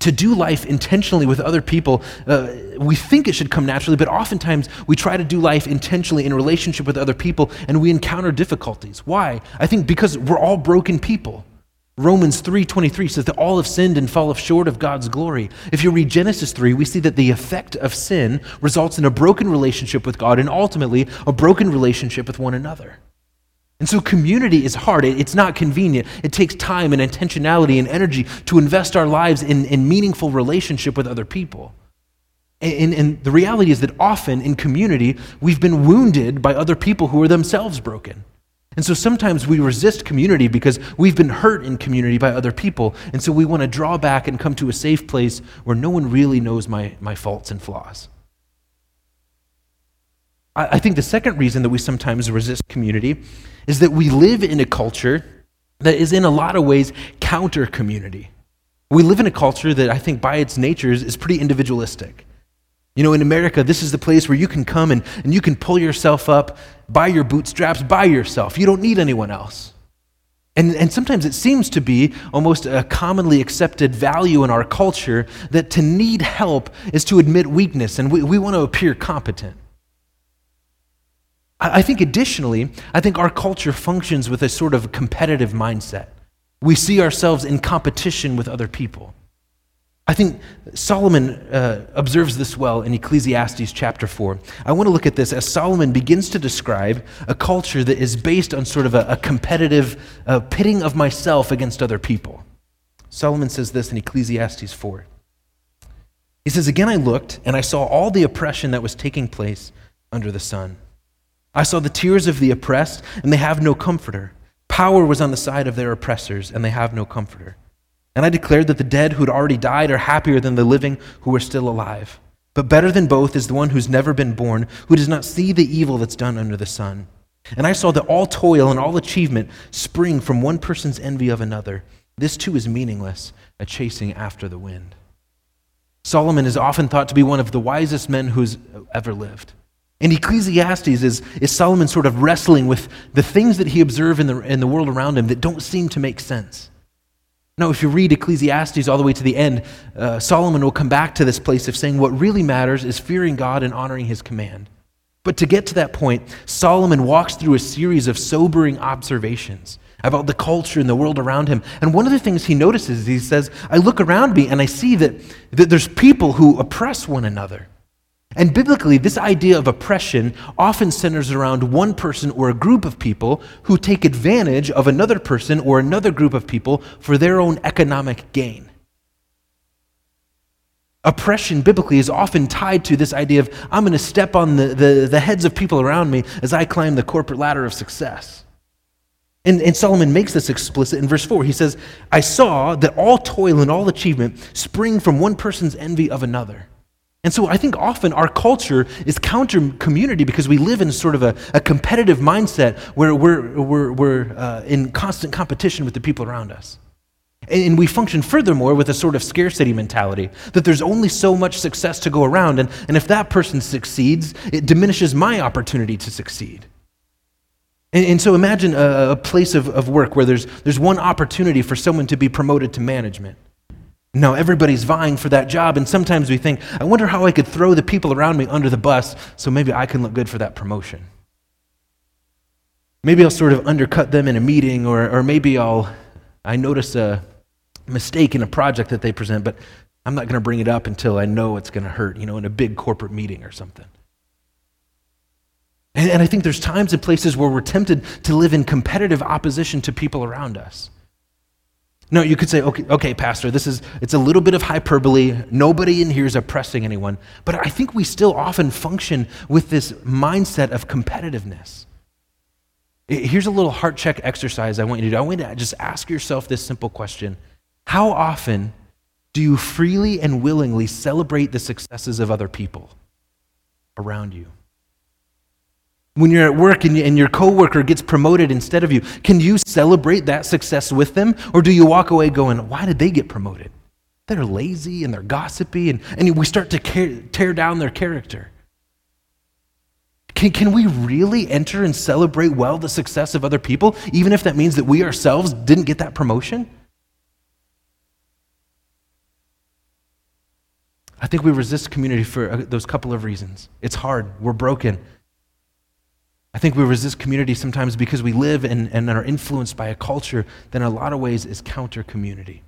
to 0.00 0.10
do 0.10 0.34
life 0.34 0.66
intentionally 0.66 1.26
with 1.26 1.40
other 1.40 1.62
people, 1.62 2.02
uh, 2.26 2.52
we 2.78 2.96
think 2.96 3.28
it 3.28 3.34
should 3.34 3.50
come 3.50 3.66
naturally, 3.66 3.96
but 3.96 4.08
oftentimes 4.08 4.68
we 4.86 4.96
try 4.96 5.16
to 5.16 5.24
do 5.24 5.38
life 5.38 5.66
intentionally 5.66 6.24
in 6.24 6.34
relationship 6.34 6.86
with 6.86 6.96
other 6.96 7.14
people 7.14 7.50
and 7.68 7.80
we 7.80 7.90
encounter 7.90 8.32
difficulties. 8.32 9.00
Why? 9.06 9.40
I 9.58 9.66
think 9.66 9.86
because 9.86 10.18
we're 10.18 10.38
all 10.38 10.56
broken 10.56 10.98
people. 10.98 11.44
Romans 12.00 12.40
3:23 12.40 13.08
says 13.08 13.26
that 13.26 13.36
all 13.36 13.58
have 13.58 13.66
sinned 13.66 13.98
and 13.98 14.08
fall 14.08 14.32
short 14.32 14.66
of 14.66 14.78
God's 14.78 15.10
glory. 15.10 15.50
If 15.70 15.84
you 15.84 15.90
read 15.90 16.08
Genesis 16.08 16.52
3, 16.52 16.72
we 16.72 16.86
see 16.86 17.00
that 17.00 17.14
the 17.14 17.30
effect 17.30 17.76
of 17.76 17.94
sin 17.94 18.40
results 18.62 18.98
in 18.98 19.04
a 19.04 19.10
broken 19.10 19.50
relationship 19.50 20.06
with 20.06 20.16
God 20.16 20.38
and 20.38 20.48
ultimately 20.48 21.06
a 21.26 21.32
broken 21.32 21.70
relationship 21.70 22.26
with 22.26 22.38
one 22.38 22.54
another. 22.54 23.00
And 23.80 23.88
so 23.88 24.00
community 24.00 24.64
is 24.64 24.74
hard. 24.74 25.04
It's 25.04 25.34
not 25.34 25.54
convenient. 25.54 26.08
It 26.22 26.32
takes 26.32 26.54
time 26.54 26.94
and 26.94 27.02
intentionality 27.02 27.78
and 27.78 27.86
energy 27.86 28.24
to 28.46 28.56
invest 28.56 28.96
our 28.96 29.06
lives 29.06 29.42
in, 29.42 29.66
in 29.66 29.86
meaningful 29.86 30.30
relationship 30.30 30.96
with 30.96 31.06
other 31.06 31.26
people. 31.26 31.74
And, 32.62 32.94
and 32.94 33.22
the 33.24 33.30
reality 33.30 33.70
is 33.70 33.80
that 33.80 33.90
often 34.00 34.40
in 34.40 34.54
community, 34.54 35.18
we've 35.40 35.60
been 35.60 35.86
wounded 35.86 36.40
by 36.40 36.54
other 36.54 36.76
people 36.76 37.08
who 37.08 37.22
are 37.22 37.28
themselves 37.28 37.78
broken. 37.78 38.24
And 38.76 38.84
so 38.84 38.94
sometimes 38.94 39.48
we 39.48 39.58
resist 39.58 40.04
community 40.04 40.46
because 40.46 40.78
we've 40.96 41.16
been 41.16 41.28
hurt 41.28 41.64
in 41.64 41.76
community 41.76 42.18
by 42.18 42.30
other 42.30 42.52
people. 42.52 42.94
And 43.12 43.20
so 43.20 43.32
we 43.32 43.44
want 43.44 43.62
to 43.62 43.66
draw 43.66 43.98
back 43.98 44.28
and 44.28 44.38
come 44.38 44.54
to 44.56 44.68
a 44.68 44.72
safe 44.72 45.08
place 45.08 45.40
where 45.64 45.74
no 45.74 45.90
one 45.90 46.10
really 46.10 46.38
knows 46.38 46.68
my, 46.68 46.94
my 47.00 47.16
faults 47.16 47.50
and 47.50 47.60
flaws. 47.60 48.08
I, 50.54 50.76
I 50.76 50.78
think 50.78 50.94
the 50.94 51.02
second 51.02 51.36
reason 51.36 51.62
that 51.62 51.70
we 51.70 51.78
sometimes 51.78 52.30
resist 52.30 52.68
community 52.68 53.22
is 53.66 53.80
that 53.80 53.90
we 53.90 54.08
live 54.08 54.44
in 54.44 54.60
a 54.60 54.66
culture 54.66 55.24
that 55.80 55.96
is 55.96 56.12
in 56.12 56.24
a 56.24 56.30
lot 56.30 56.54
of 56.54 56.64
ways 56.64 56.92
counter 57.20 57.66
community. 57.66 58.30
We 58.90 59.02
live 59.02 59.18
in 59.18 59.26
a 59.26 59.32
culture 59.32 59.74
that 59.74 59.90
I 59.90 59.98
think 59.98 60.20
by 60.20 60.36
its 60.36 60.56
nature 60.56 60.92
is, 60.92 61.02
is 61.02 61.16
pretty 61.16 61.40
individualistic. 61.40 62.24
You 62.96 63.02
know, 63.04 63.12
in 63.12 63.22
America, 63.22 63.62
this 63.62 63.82
is 63.82 63.92
the 63.92 63.98
place 63.98 64.28
where 64.28 64.36
you 64.36 64.48
can 64.48 64.64
come 64.64 64.90
and, 64.90 65.02
and 65.24 65.32
you 65.32 65.40
can 65.40 65.56
pull 65.56 65.78
yourself 65.78 66.28
up 66.28 66.58
by 66.88 67.06
your 67.06 67.24
bootstraps 67.24 67.82
by 67.82 68.04
yourself. 68.04 68.58
You 68.58 68.66
don't 68.66 68.82
need 68.82 68.98
anyone 68.98 69.30
else. 69.30 69.72
And, 70.56 70.74
and 70.74 70.92
sometimes 70.92 71.24
it 71.24 71.32
seems 71.32 71.70
to 71.70 71.80
be 71.80 72.12
almost 72.34 72.66
a 72.66 72.82
commonly 72.84 73.40
accepted 73.40 73.94
value 73.94 74.42
in 74.42 74.50
our 74.50 74.64
culture 74.64 75.26
that 75.52 75.70
to 75.70 75.82
need 75.82 76.22
help 76.22 76.70
is 76.92 77.04
to 77.06 77.18
admit 77.20 77.46
weakness, 77.46 77.98
and 77.98 78.10
we, 78.10 78.22
we 78.22 78.38
want 78.38 78.54
to 78.54 78.60
appear 78.60 78.94
competent. 78.94 79.56
I 81.60 81.82
think 81.82 82.00
additionally, 82.00 82.70
I 82.94 83.00
think 83.00 83.18
our 83.18 83.30
culture 83.30 83.72
functions 83.72 84.30
with 84.30 84.42
a 84.42 84.48
sort 84.48 84.72
of 84.72 84.92
competitive 84.92 85.52
mindset. 85.52 86.06
We 86.62 86.74
see 86.74 87.00
ourselves 87.00 87.44
in 87.44 87.58
competition 87.58 88.34
with 88.34 88.48
other 88.48 88.66
people. 88.66 89.14
I 90.10 90.12
think 90.12 90.40
Solomon 90.74 91.34
uh, 91.52 91.86
observes 91.94 92.36
this 92.36 92.56
well 92.56 92.82
in 92.82 92.92
Ecclesiastes 92.92 93.70
chapter 93.70 94.08
4. 94.08 94.40
I 94.66 94.72
want 94.72 94.88
to 94.88 94.90
look 94.90 95.06
at 95.06 95.14
this 95.14 95.32
as 95.32 95.46
Solomon 95.46 95.92
begins 95.92 96.28
to 96.30 96.40
describe 96.40 97.06
a 97.28 97.34
culture 97.36 97.84
that 97.84 97.96
is 97.96 98.16
based 98.16 98.52
on 98.52 98.64
sort 98.64 98.86
of 98.86 98.96
a, 98.96 99.06
a 99.08 99.16
competitive 99.16 100.20
uh, 100.26 100.40
pitting 100.40 100.82
of 100.82 100.96
myself 100.96 101.52
against 101.52 101.80
other 101.80 102.00
people. 102.00 102.42
Solomon 103.08 103.48
says 103.48 103.70
this 103.70 103.92
in 103.92 103.98
Ecclesiastes 103.98 104.72
4. 104.72 105.06
He 106.42 106.50
says, 106.50 106.66
Again 106.66 106.88
I 106.88 106.96
looked, 106.96 107.38
and 107.44 107.54
I 107.54 107.60
saw 107.60 107.84
all 107.84 108.10
the 108.10 108.24
oppression 108.24 108.72
that 108.72 108.82
was 108.82 108.96
taking 108.96 109.28
place 109.28 109.70
under 110.10 110.32
the 110.32 110.40
sun. 110.40 110.76
I 111.54 111.62
saw 111.62 111.78
the 111.78 111.88
tears 111.88 112.26
of 112.26 112.40
the 112.40 112.50
oppressed, 112.50 113.04
and 113.22 113.32
they 113.32 113.36
have 113.36 113.62
no 113.62 113.76
comforter. 113.76 114.32
Power 114.66 115.06
was 115.06 115.20
on 115.20 115.30
the 115.30 115.36
side 115.36 115.68
of 115.68 115.76
their 115.76 115.92
oppressors, 115.92 116.50
and 116.50 116.64
they 116.64 116.70
have 116.70 116.92
no 116.92 117.04
comforter. 117.04 117.56
And 118.16 118.26
I 118.26 118.28
declared 118.28 118.66
that 118.66 118.78
the 118.78 118.84
dead 118.84 119.12
who 119.12 119.22
had 119.22 119.28
already 119.28 119.56
died 119.56 119.90
are 119.90 119.98
happier 119.98 120.40
than 120.40 120.54
the 120.54 120.64
living 120.64 120.98
who 121.22 121.34
are 121.34 121.40
still 121.40 121.68
alive. 121.68 122.18
But 122.54 122.68
better 122.68 122.90
than 122.90 123.06
both 123.06 123.36
is 123.36 123.46
the 123.46 123.54
one 123.54 123.70
who's 123.70 123.88
never 123.88 124.12
been 124.12 124.34
born, 124.34 124.66
who 124.88 124.96
does 124.96 125.08
not 125.08 125.24
see 125.24 125.52
the 125.52 125.64
evil 125.64 125.98
that's 125.98 126.16
done 126.16 126.36
under 126.36 126.56
the 126.56 126.66
sun. 126.66 127.06
And 127.56 127.66
I 127.66 127.72
saw 127.72 127.92
that 127.92 128.06
all 128.06 128.26
toil 128.26 128.70
and 128.70 128.78
all 128.78 128.96
achievement 128.96 129.50
spring 129.70 130.20
from 130.20 130.42
one 130.42 130.58
person's 130.58 130.98
envy 130.98 131.28
of 131.28 131.40
another. 131.40 131.84
This 132.18 132.36
too 132.36 132.56
is 132.56 132.68
meaningless, 132.68 133.32
a 133.58 133.66
chasing 133.66 134.12
after 134.12 134.48
the 134.48 134.58
wind. 134.58 134.94
Solomon 136.02 136.46
is 136.46 136.56
often 136.56 136.88
thought 136.88 137.08
to 137.08 137.14
be 137.14 137.22
one 137.22 137.40
of 137.40 137.52
the 137.52 137.60
wisest 137.60 138.08
men 138.08 138.28
who's 138.28 138.58
ever 138.92 139.14
lived. 139.14 139.52
And 140.00 140.12
Ecclesiastes 140.12 140.88
is, 140.88 141.22
is 141.40 141.54
Solomon 141.54 141.86
sort 141.86 142.06
of 142.06 142.22
wrestling 142.22 142.66
with 142.66 142.88
the 143.12 143.22
things 143.22 143.58
that 143.58 143.68
he 143.68 143.80
observes 143.80 144.18
in 144.18 144.26
the, 144.26 144.40
in 144.40 144.60
the 144.60 144.66
world 144.66 144.88
around 144.88 145.18
him 145.18 145.26
that 145.26 145.40
don't 145.40 145.62
seem 145.62 145.88
to 145.90 146.00
make 146.00 146.20
sense. 146.20 146.69
Now, 147.60 147.68
if 147.68 147.82
you 147.82 147.90
read 147.90 148.10
Ecclesiastes 148.10 148.88
all 148.88 148.96
the 148.96 149.04
way 149.04 149.12
to 149.12 149.22
the 149.22 149.36
end, 149.36 149.64
uh, 149.94 150.18
Solomon 150.18 150.64
will 150.64 150.72
come 150.72 150.88
back 150.88 151.14
to 151.16 151.26
this 151.26 151.38
place 151.38 151.68
of 151.68 151.76
saying 151.76 151.98
what 151.98 152.08
really 152.18 152.42
matters 152.42 152.86
is 152.86 152.98
fearing 152.98 153.36
God 153.36 153.62
and 153.62 153.74
honoring 153.74 154.06
his 154.06 154.22
command. 154.22 154.70
But 155.24 155.36
to 155.36 155.46
get 155.46 155.66
to 155.66 155.74
that 155.74 155.92
point, 155.92 156.22
Solomon 156.46 157.04
walks 157.04 157.36
through 157.36 157.52
a 157.52 157.58
series 157.58 158.08
of 158.08 158.16
sobering 158.16 158.78
observations 158.78 159.78
about 160.02 160.26
the 160.26 160.32
culture 160.32 160.80
and 160.80 160.88
the 160.88 160.96
world 160.96 161.18
around 161.18 161.48
him. 161.48 161.62
And 161.82 161.92
one 161.92 162.06
of 162.06 162.12
the 162.12 162.18
things 162.18 162.46
he 162.46 162.54
notices, 162.54 163.04
he 163.04 163.18
says, 163.18 163.50
I 163.68 163.76
look 163.76 164.00
around 164.00 164.32
me 164.32 164.48
and 164.48 164.62
I 164.62 164.64
see 164.64 164.96
that, 164.96 165.20
that 165.50 165.68
there's 165.68 165.86
people 165.86 166.32
who 166.32 166.58
oppress 166.58 167.06
one 167.06 167.26
another. 167.26 167.68
And 168.36 168.54
biblically, 168.54 168.96
this 168.96 169.18
idea 169.18 169.58
of 169.58 169.66
oppression 169.66 170.34
often 170.56 170.92
centers 170.92 171.32
around 171.32 171.64
one 171.64 171.94
person 171.94 172.30
or 172.30 172.48
a 172.48 172.54
group 172.54 172.84
of 172.84 172.98
people 172.98 173.42
who 173.64 173.76
take 173.76 174.04
advantage 174.04 174.70
of 174.70 174.86
another 174.86 175.18
person 175.18 175.58
or 175.58 175.80
another 175.80 176.12
group 176.12 176.32
of 176.32 176.46
people 176.46 176.78
for 177.00 177.18
their 177.18 177.40
own 177.40 177.58
economic 177.64 178.32
gain. 178.32 178.70
Oppression 181.02 181.62
biblically 181.62 181.98
is 181.98 182.10
often 182.10 182.46
tied 182.46 182.84
to 182.84 182.96
this 182.96 183.12
idea 183.12 183.40
of 183.40 183.50
I'm 183.70 183.82
going 183.82 183.94
to 183.94 183.98
step 183.98 184.36
on 184.36 184.56
the, 184.56 184.68
the, 184.68 185.08
the, 185.10 185.18
heads 185.18 185.44
of 185.46 185.54
people 185.54 185.80
around 185.80 186.10
me 186.10 186.24
as 186.42 186.52
I 186.52 186.66
climb 186.66 186.94
the 186.94 187.02
corporate 187.02 187.38
ladder 187.38 187.64
of 187.64 187.72
success. 187.72 188.44
And, 189.46 189.62
and 189.62 189.74
Solomon 189.74 190.12
makes 190.12 190.34
this 190.34 190.50
explicit 190.50 190.98
in 190.98 191.08
verse 191.08 191.24
4. 191.24 191.42
He 191.42 191.52
says, 191.52 191.78
I 192.12 192.20
saw 192.20 192.76
that 192.76 192.96
all 192.98 193.16
toil 193.16 193.60
and 193.60 193.70
all 193.70 193.88
achievement 193.88 194.38
spring 194.52 195.00
from 195.00 195.18
one 195.18 195.34
person's 195.34 195.74
envy 195.74 196.10
of 196.10 196.22
another. 196.22 196.68
And 197.22 197.34
so 197.34 197.48
I 197.48 197.58
think 197.58 197.76
often 197.76 198.14
our 198.14 198.28
culture 198.28 198.86
is 199.04 199.18
counter 199.18 199.70
community 199.78 200.24
because 200.24 200.48
we 200.48 200.56
live 200.56 200.80
in 200.80 200.90
sort 200.90 201.14
of 201.14 201.22
a, 201.22 201.34
a 201.52 201.60
competitive 201.60 202.18
mindset 202.18 202.78
where 202.96 203.14
we're, 203.14 203.60
we're, 203.60 203.92
we're 203.92 204.34
uh, 204.36 204.62
in 204.62 204.90
constant 204.90 205.32
competition 205.32 205.84
with 205.84 205.92
the 205.92 206.00
people 206.00 206.24
around 206.24 206.50
us. 206.50 206.78
And 207.48 207.76
we 207.76 207.86
function 207.86 208.22
furthermore 208.22 208.74
with 208.74 208.88
a 208.88 208.94
sort 208.94 209.16
of 209.16 209.22
scarcity 209.22 209.72
mentality 209.72 210.30
that 210.52 210.64
there's 210.64 210.82
only 210.82 211.08
so 211.08 211.36
much 211.36 211.58
success 211.58 211.98
to 212.00 212.10
go 212.10 212.24
around, 212.24 212.58
and, 212.58 212.68
and 212.86 212.96
if 212.96 213.08
that 213.08 213.28
person 213.28 213.60
succeeds, 213.60 214.34
it 214.52 214.66
diminishes 214.66 215.14
my 215.14 215.40
opportunity 215.40 215.96
to 215.96 216.10
succeed. 216.10 216.66
And, 217.92 218.06
and 218.06 218.20
so 218.20 218.34
imagine 218.34 218.74
a, 218.74 219.10
a 219.10 219.16
place 219.16 219.54
of, 219.54 219.68
of 219.68 219.88
work 219.88 220.16
where 220.16 220.24
there's, 220.24 220.46
there's 220.62 220.78
one 220.78 220.98
opportunity 220.98 221.62
for 221.62 221.76
someone 221.76 222.06
to 222.08 222.16
be 222.16 222.28
promoted 222.28 222.72
to 222.74 222.80
management. 222.80 223.36
No, 224.12 224.34
everybody's 224.34 224.84
vying 224.84 225.16
for 225.16 225.28
that 225.28 225.48
job, 225.48 225.76
and 225.76 225.88
sometimes 225.88 226.30
we 226.30 226.36
think, 226.36 226.60
I 226.80 226.84
wonder 226.84 227.06
how 227.06 227.26
I 227.26 227.32
could 227.32 227.46
throw 227.46 227.74
the 227.74 227.82
people 227.82 228.12
around 228.12 228.36
me 228.36 228.46
under 228.46 228.68
the 228.68 228.76
bus 228.76 229.14
so 229.36 229.50
maybe 229.50 229.72
I 229.72 229.86
can 229.86 230.02
look 230.02 230.14
good 230.14 230.28
for 230.28 230.38
that 230.38 230.56
promotion. 230.56 231.04
Maybe 233.04 233.22
I'll 233.22 233.30
sort 233.30 233.52
of 233.52 233.66
undercut 233.66 234.10
them 234.10 234.26
in 234.26 234.36
a 234.36 234.40
meeting, 234.40 234.84
or, 234.84 235.08
or 235.08 235.22
maybe 235.22 235.56
I'll 235.56 235.94
I 236.44 236.56
notice 236.56 236.94
a 236.94 237.22
mistake 237.86 238.34
in 238.34 238.42
a 238.42 238.46
project 238.46 238.90
that 238.90 239.02
they 239.02 239.12
present, 239.12 239.44
but 239.44 239.56
I'm 240.06 240.14
not 240.14 240.26
going 240.26 240.34
to 240.34 240.40
bring 240.40 240.60
it 240.60 240.68
up 240.68 240.86
until 240.86 241.18
I 241.18 241.26
know 241.26 241.56
it's 241.56 241.70
going 241.70 241.84
to 241.84 241.90
hurt, 241.90 242.16
you 242.16 242.26
know, 242.26 242.38
in 242.38 242.44
a 242.44 242.50
big 242.50 242.76
corporate 242.76 243.12
meeting 243.12 243.44
or 243.44 243.50
something. 243.50 243.84
And, 245.94 246.10
and 246.10 246.22
I 246.22 246.26
think 246.26 246.44
there's 246.44 246.60
times 246.60 246.92
and 246.92 247.02
places 247.02 247.36
where 247.36 247.50
we're 247.50 247.60
tempted 247.60 248.04
to 248.24 248.34
live 248.34 248.54
in 248.54 248.64
competitive 248.64 249.22
opposition 249.22 249.80
to 249.82 249.92
people 249.92 250.24
around 250.24 250.56
us. 250.56 250.90
No, 252.12 252.22
you 252.22 252.34
could 252.34 252.50
say, 252.50 252.60
okay, 252.60 252.84
okay, 252.90 253.14
Pastor, 253.14 253.50
this 253.50 253.66
is 253.66 253.82
it's 254.00 254.14
a 254.14 254.18
little 254.18 254.42
bit 254.42 254.54
of 254.54 254.62
hyperbole. 254.62 255.42
Nobody 255.50 256.02
in 256.02 256.10
here 256.10 256.26
is 256.26 256.34
oppressing 256.34 256.84
anyone. 256.84 257.18
But 257.44 257.54
I 257.64 257.70
think 257.70 257.94
we 257.94 258.02
still 258.02 258.34
often 258.34 258.70
function 258.70 259.28
with 259.48 259.70
this 259.70 259.92
mindset 259.92 260.70
of 260.70 260.88
competitiveness. 260.88 261.86
Here's 263.06 263.46
a 263.46 263.50
little 263.50 263.70
heart 263.70 263.96
check 263.96 264.20
exercise 264.22 264.78
I 264.78 264.84
want 264.84 265.02
you 265.02 265.10
to 265.10 265.16
do. 265.16 265.18
I 265.18 265.20
want 265.20 265.40
you 265.40 265.46
to 265.46 265.54
just 265.54 265.74
ask 265.78 266.10
yourself 266.10 266.48
this 266.48 266.64
simple 266.64 266.88
question 266.88 267.36
How 267.86 268.10
often 268.10 268.72
do 269.32 269.40
you 269.40 269.56
freely 269.56 270.20
and 270.20 270.42
willingly 270.42 270.88
celebrate 270.88 271.52
the 271.52 271.58
successes 271.60 272.18
of 272.18 272.30
other 272.30 272.48
people 272.48 272.90
around 273.96 274.34
you? 274.34 274.46
When 276.14 276.30
you're 276.30 276.44
at 276.44 276.56
work 276.56 276.84
and, 276.84 276.96
you, 276.96 277.04
and 277.04 277.16
your 277.16 277.28
coworker 277.28 277.82
gets 277.82 278.02
promoted 278.02 278.50
instead 278.50 278.82
of 278.82 278.90
you, 278.90 279.00
can 279.00 279.38
you 279.38 279.58
celebrate 279.58 280.26
that 280.26 280.44
success 280.44 280.90
with 280.92 281.14
them? 281.14 281.36
Or 281.54 281.62
do 281.62 281.70
you 281.70 281.86
walk 281.86 282.10
away 282.10 282.30
going, 282.30 282.68
why 282.68 282.84
did 282.84 282.98
they 282.98 283.10
get 283.10 283.28
promoted? 283.28 283.70
They're 284.26 284.44
lazy 284.44 285.04
and 285.04 285.12
they're 285.12 285.22
gossipy, 285.22 285.90
and, 285.90 286.00
and 286.16 286.36
we 286.36 286.46
start 286.46 286.70
to 286.70 286.78
tear 286.78 287.52
down 287.52 287.78
their 287.78 287.90
character. 287.90 288.50
Can, 290.34 290.52
can 290.52 290.72
we 290.72 290.86
really 290.86 291.50
enter 291.50 291.84
and 291.84 291.94
celebrate 291.94 292.50
well 292.50 292.78
the 292.78 292.88
success 292.88 293.34
of 293.34 293.44
other 293.44 293.58
people, 293.58 293.96
even 294.12 294.32
if 294.32 294.44
that 294.44 294.56
means 294.56 294.76
that 294.76 294.84
we 294.84 295.02
ourselves 295.02 295.52
didn't 295.52 295.84
get 295.84 295.98
that 295.98 296.14
promotion? 296.14 296.70
I 301.20 301.26
think 301.26 301.42
we 301.42 301.50
resist 301.50 301.90
community 301.90 302.24
for 302.24 302.50
uh, 302.50 302.56
those 302.68 302.86
couple 302.86 303.12
of 303.12 303.24
reasons. 303.24 303.68
It's 303.82 303.96
hard, 303.96 304.40
we're 304.40 304.54
broken, 304.54 304.98
I 306.52 306.58
think 306.58 306.74
we 306.74 306.82
resist 306.82 307.18
community 307.18 307.54
sometimes 307.54 307.94
because 307.94 308.22
we 308.22 308.32
live 308.32 308.64
and, 308.64 308.92
and 308.92 309.08
are 309.08 309.24
influenced 309.24 309.76
by 309.76 309.88
a 309.88 309.94
culture 309.94 310.44
that, 310.72 310.78
in 310.78 310.82
a 310.82 310.90
lot 310.90 311.12
of 311.12 311.20
ways, 311.20 311.46
is 311.46 311.60
counter 311.60 312.02
community. 312.02 312.64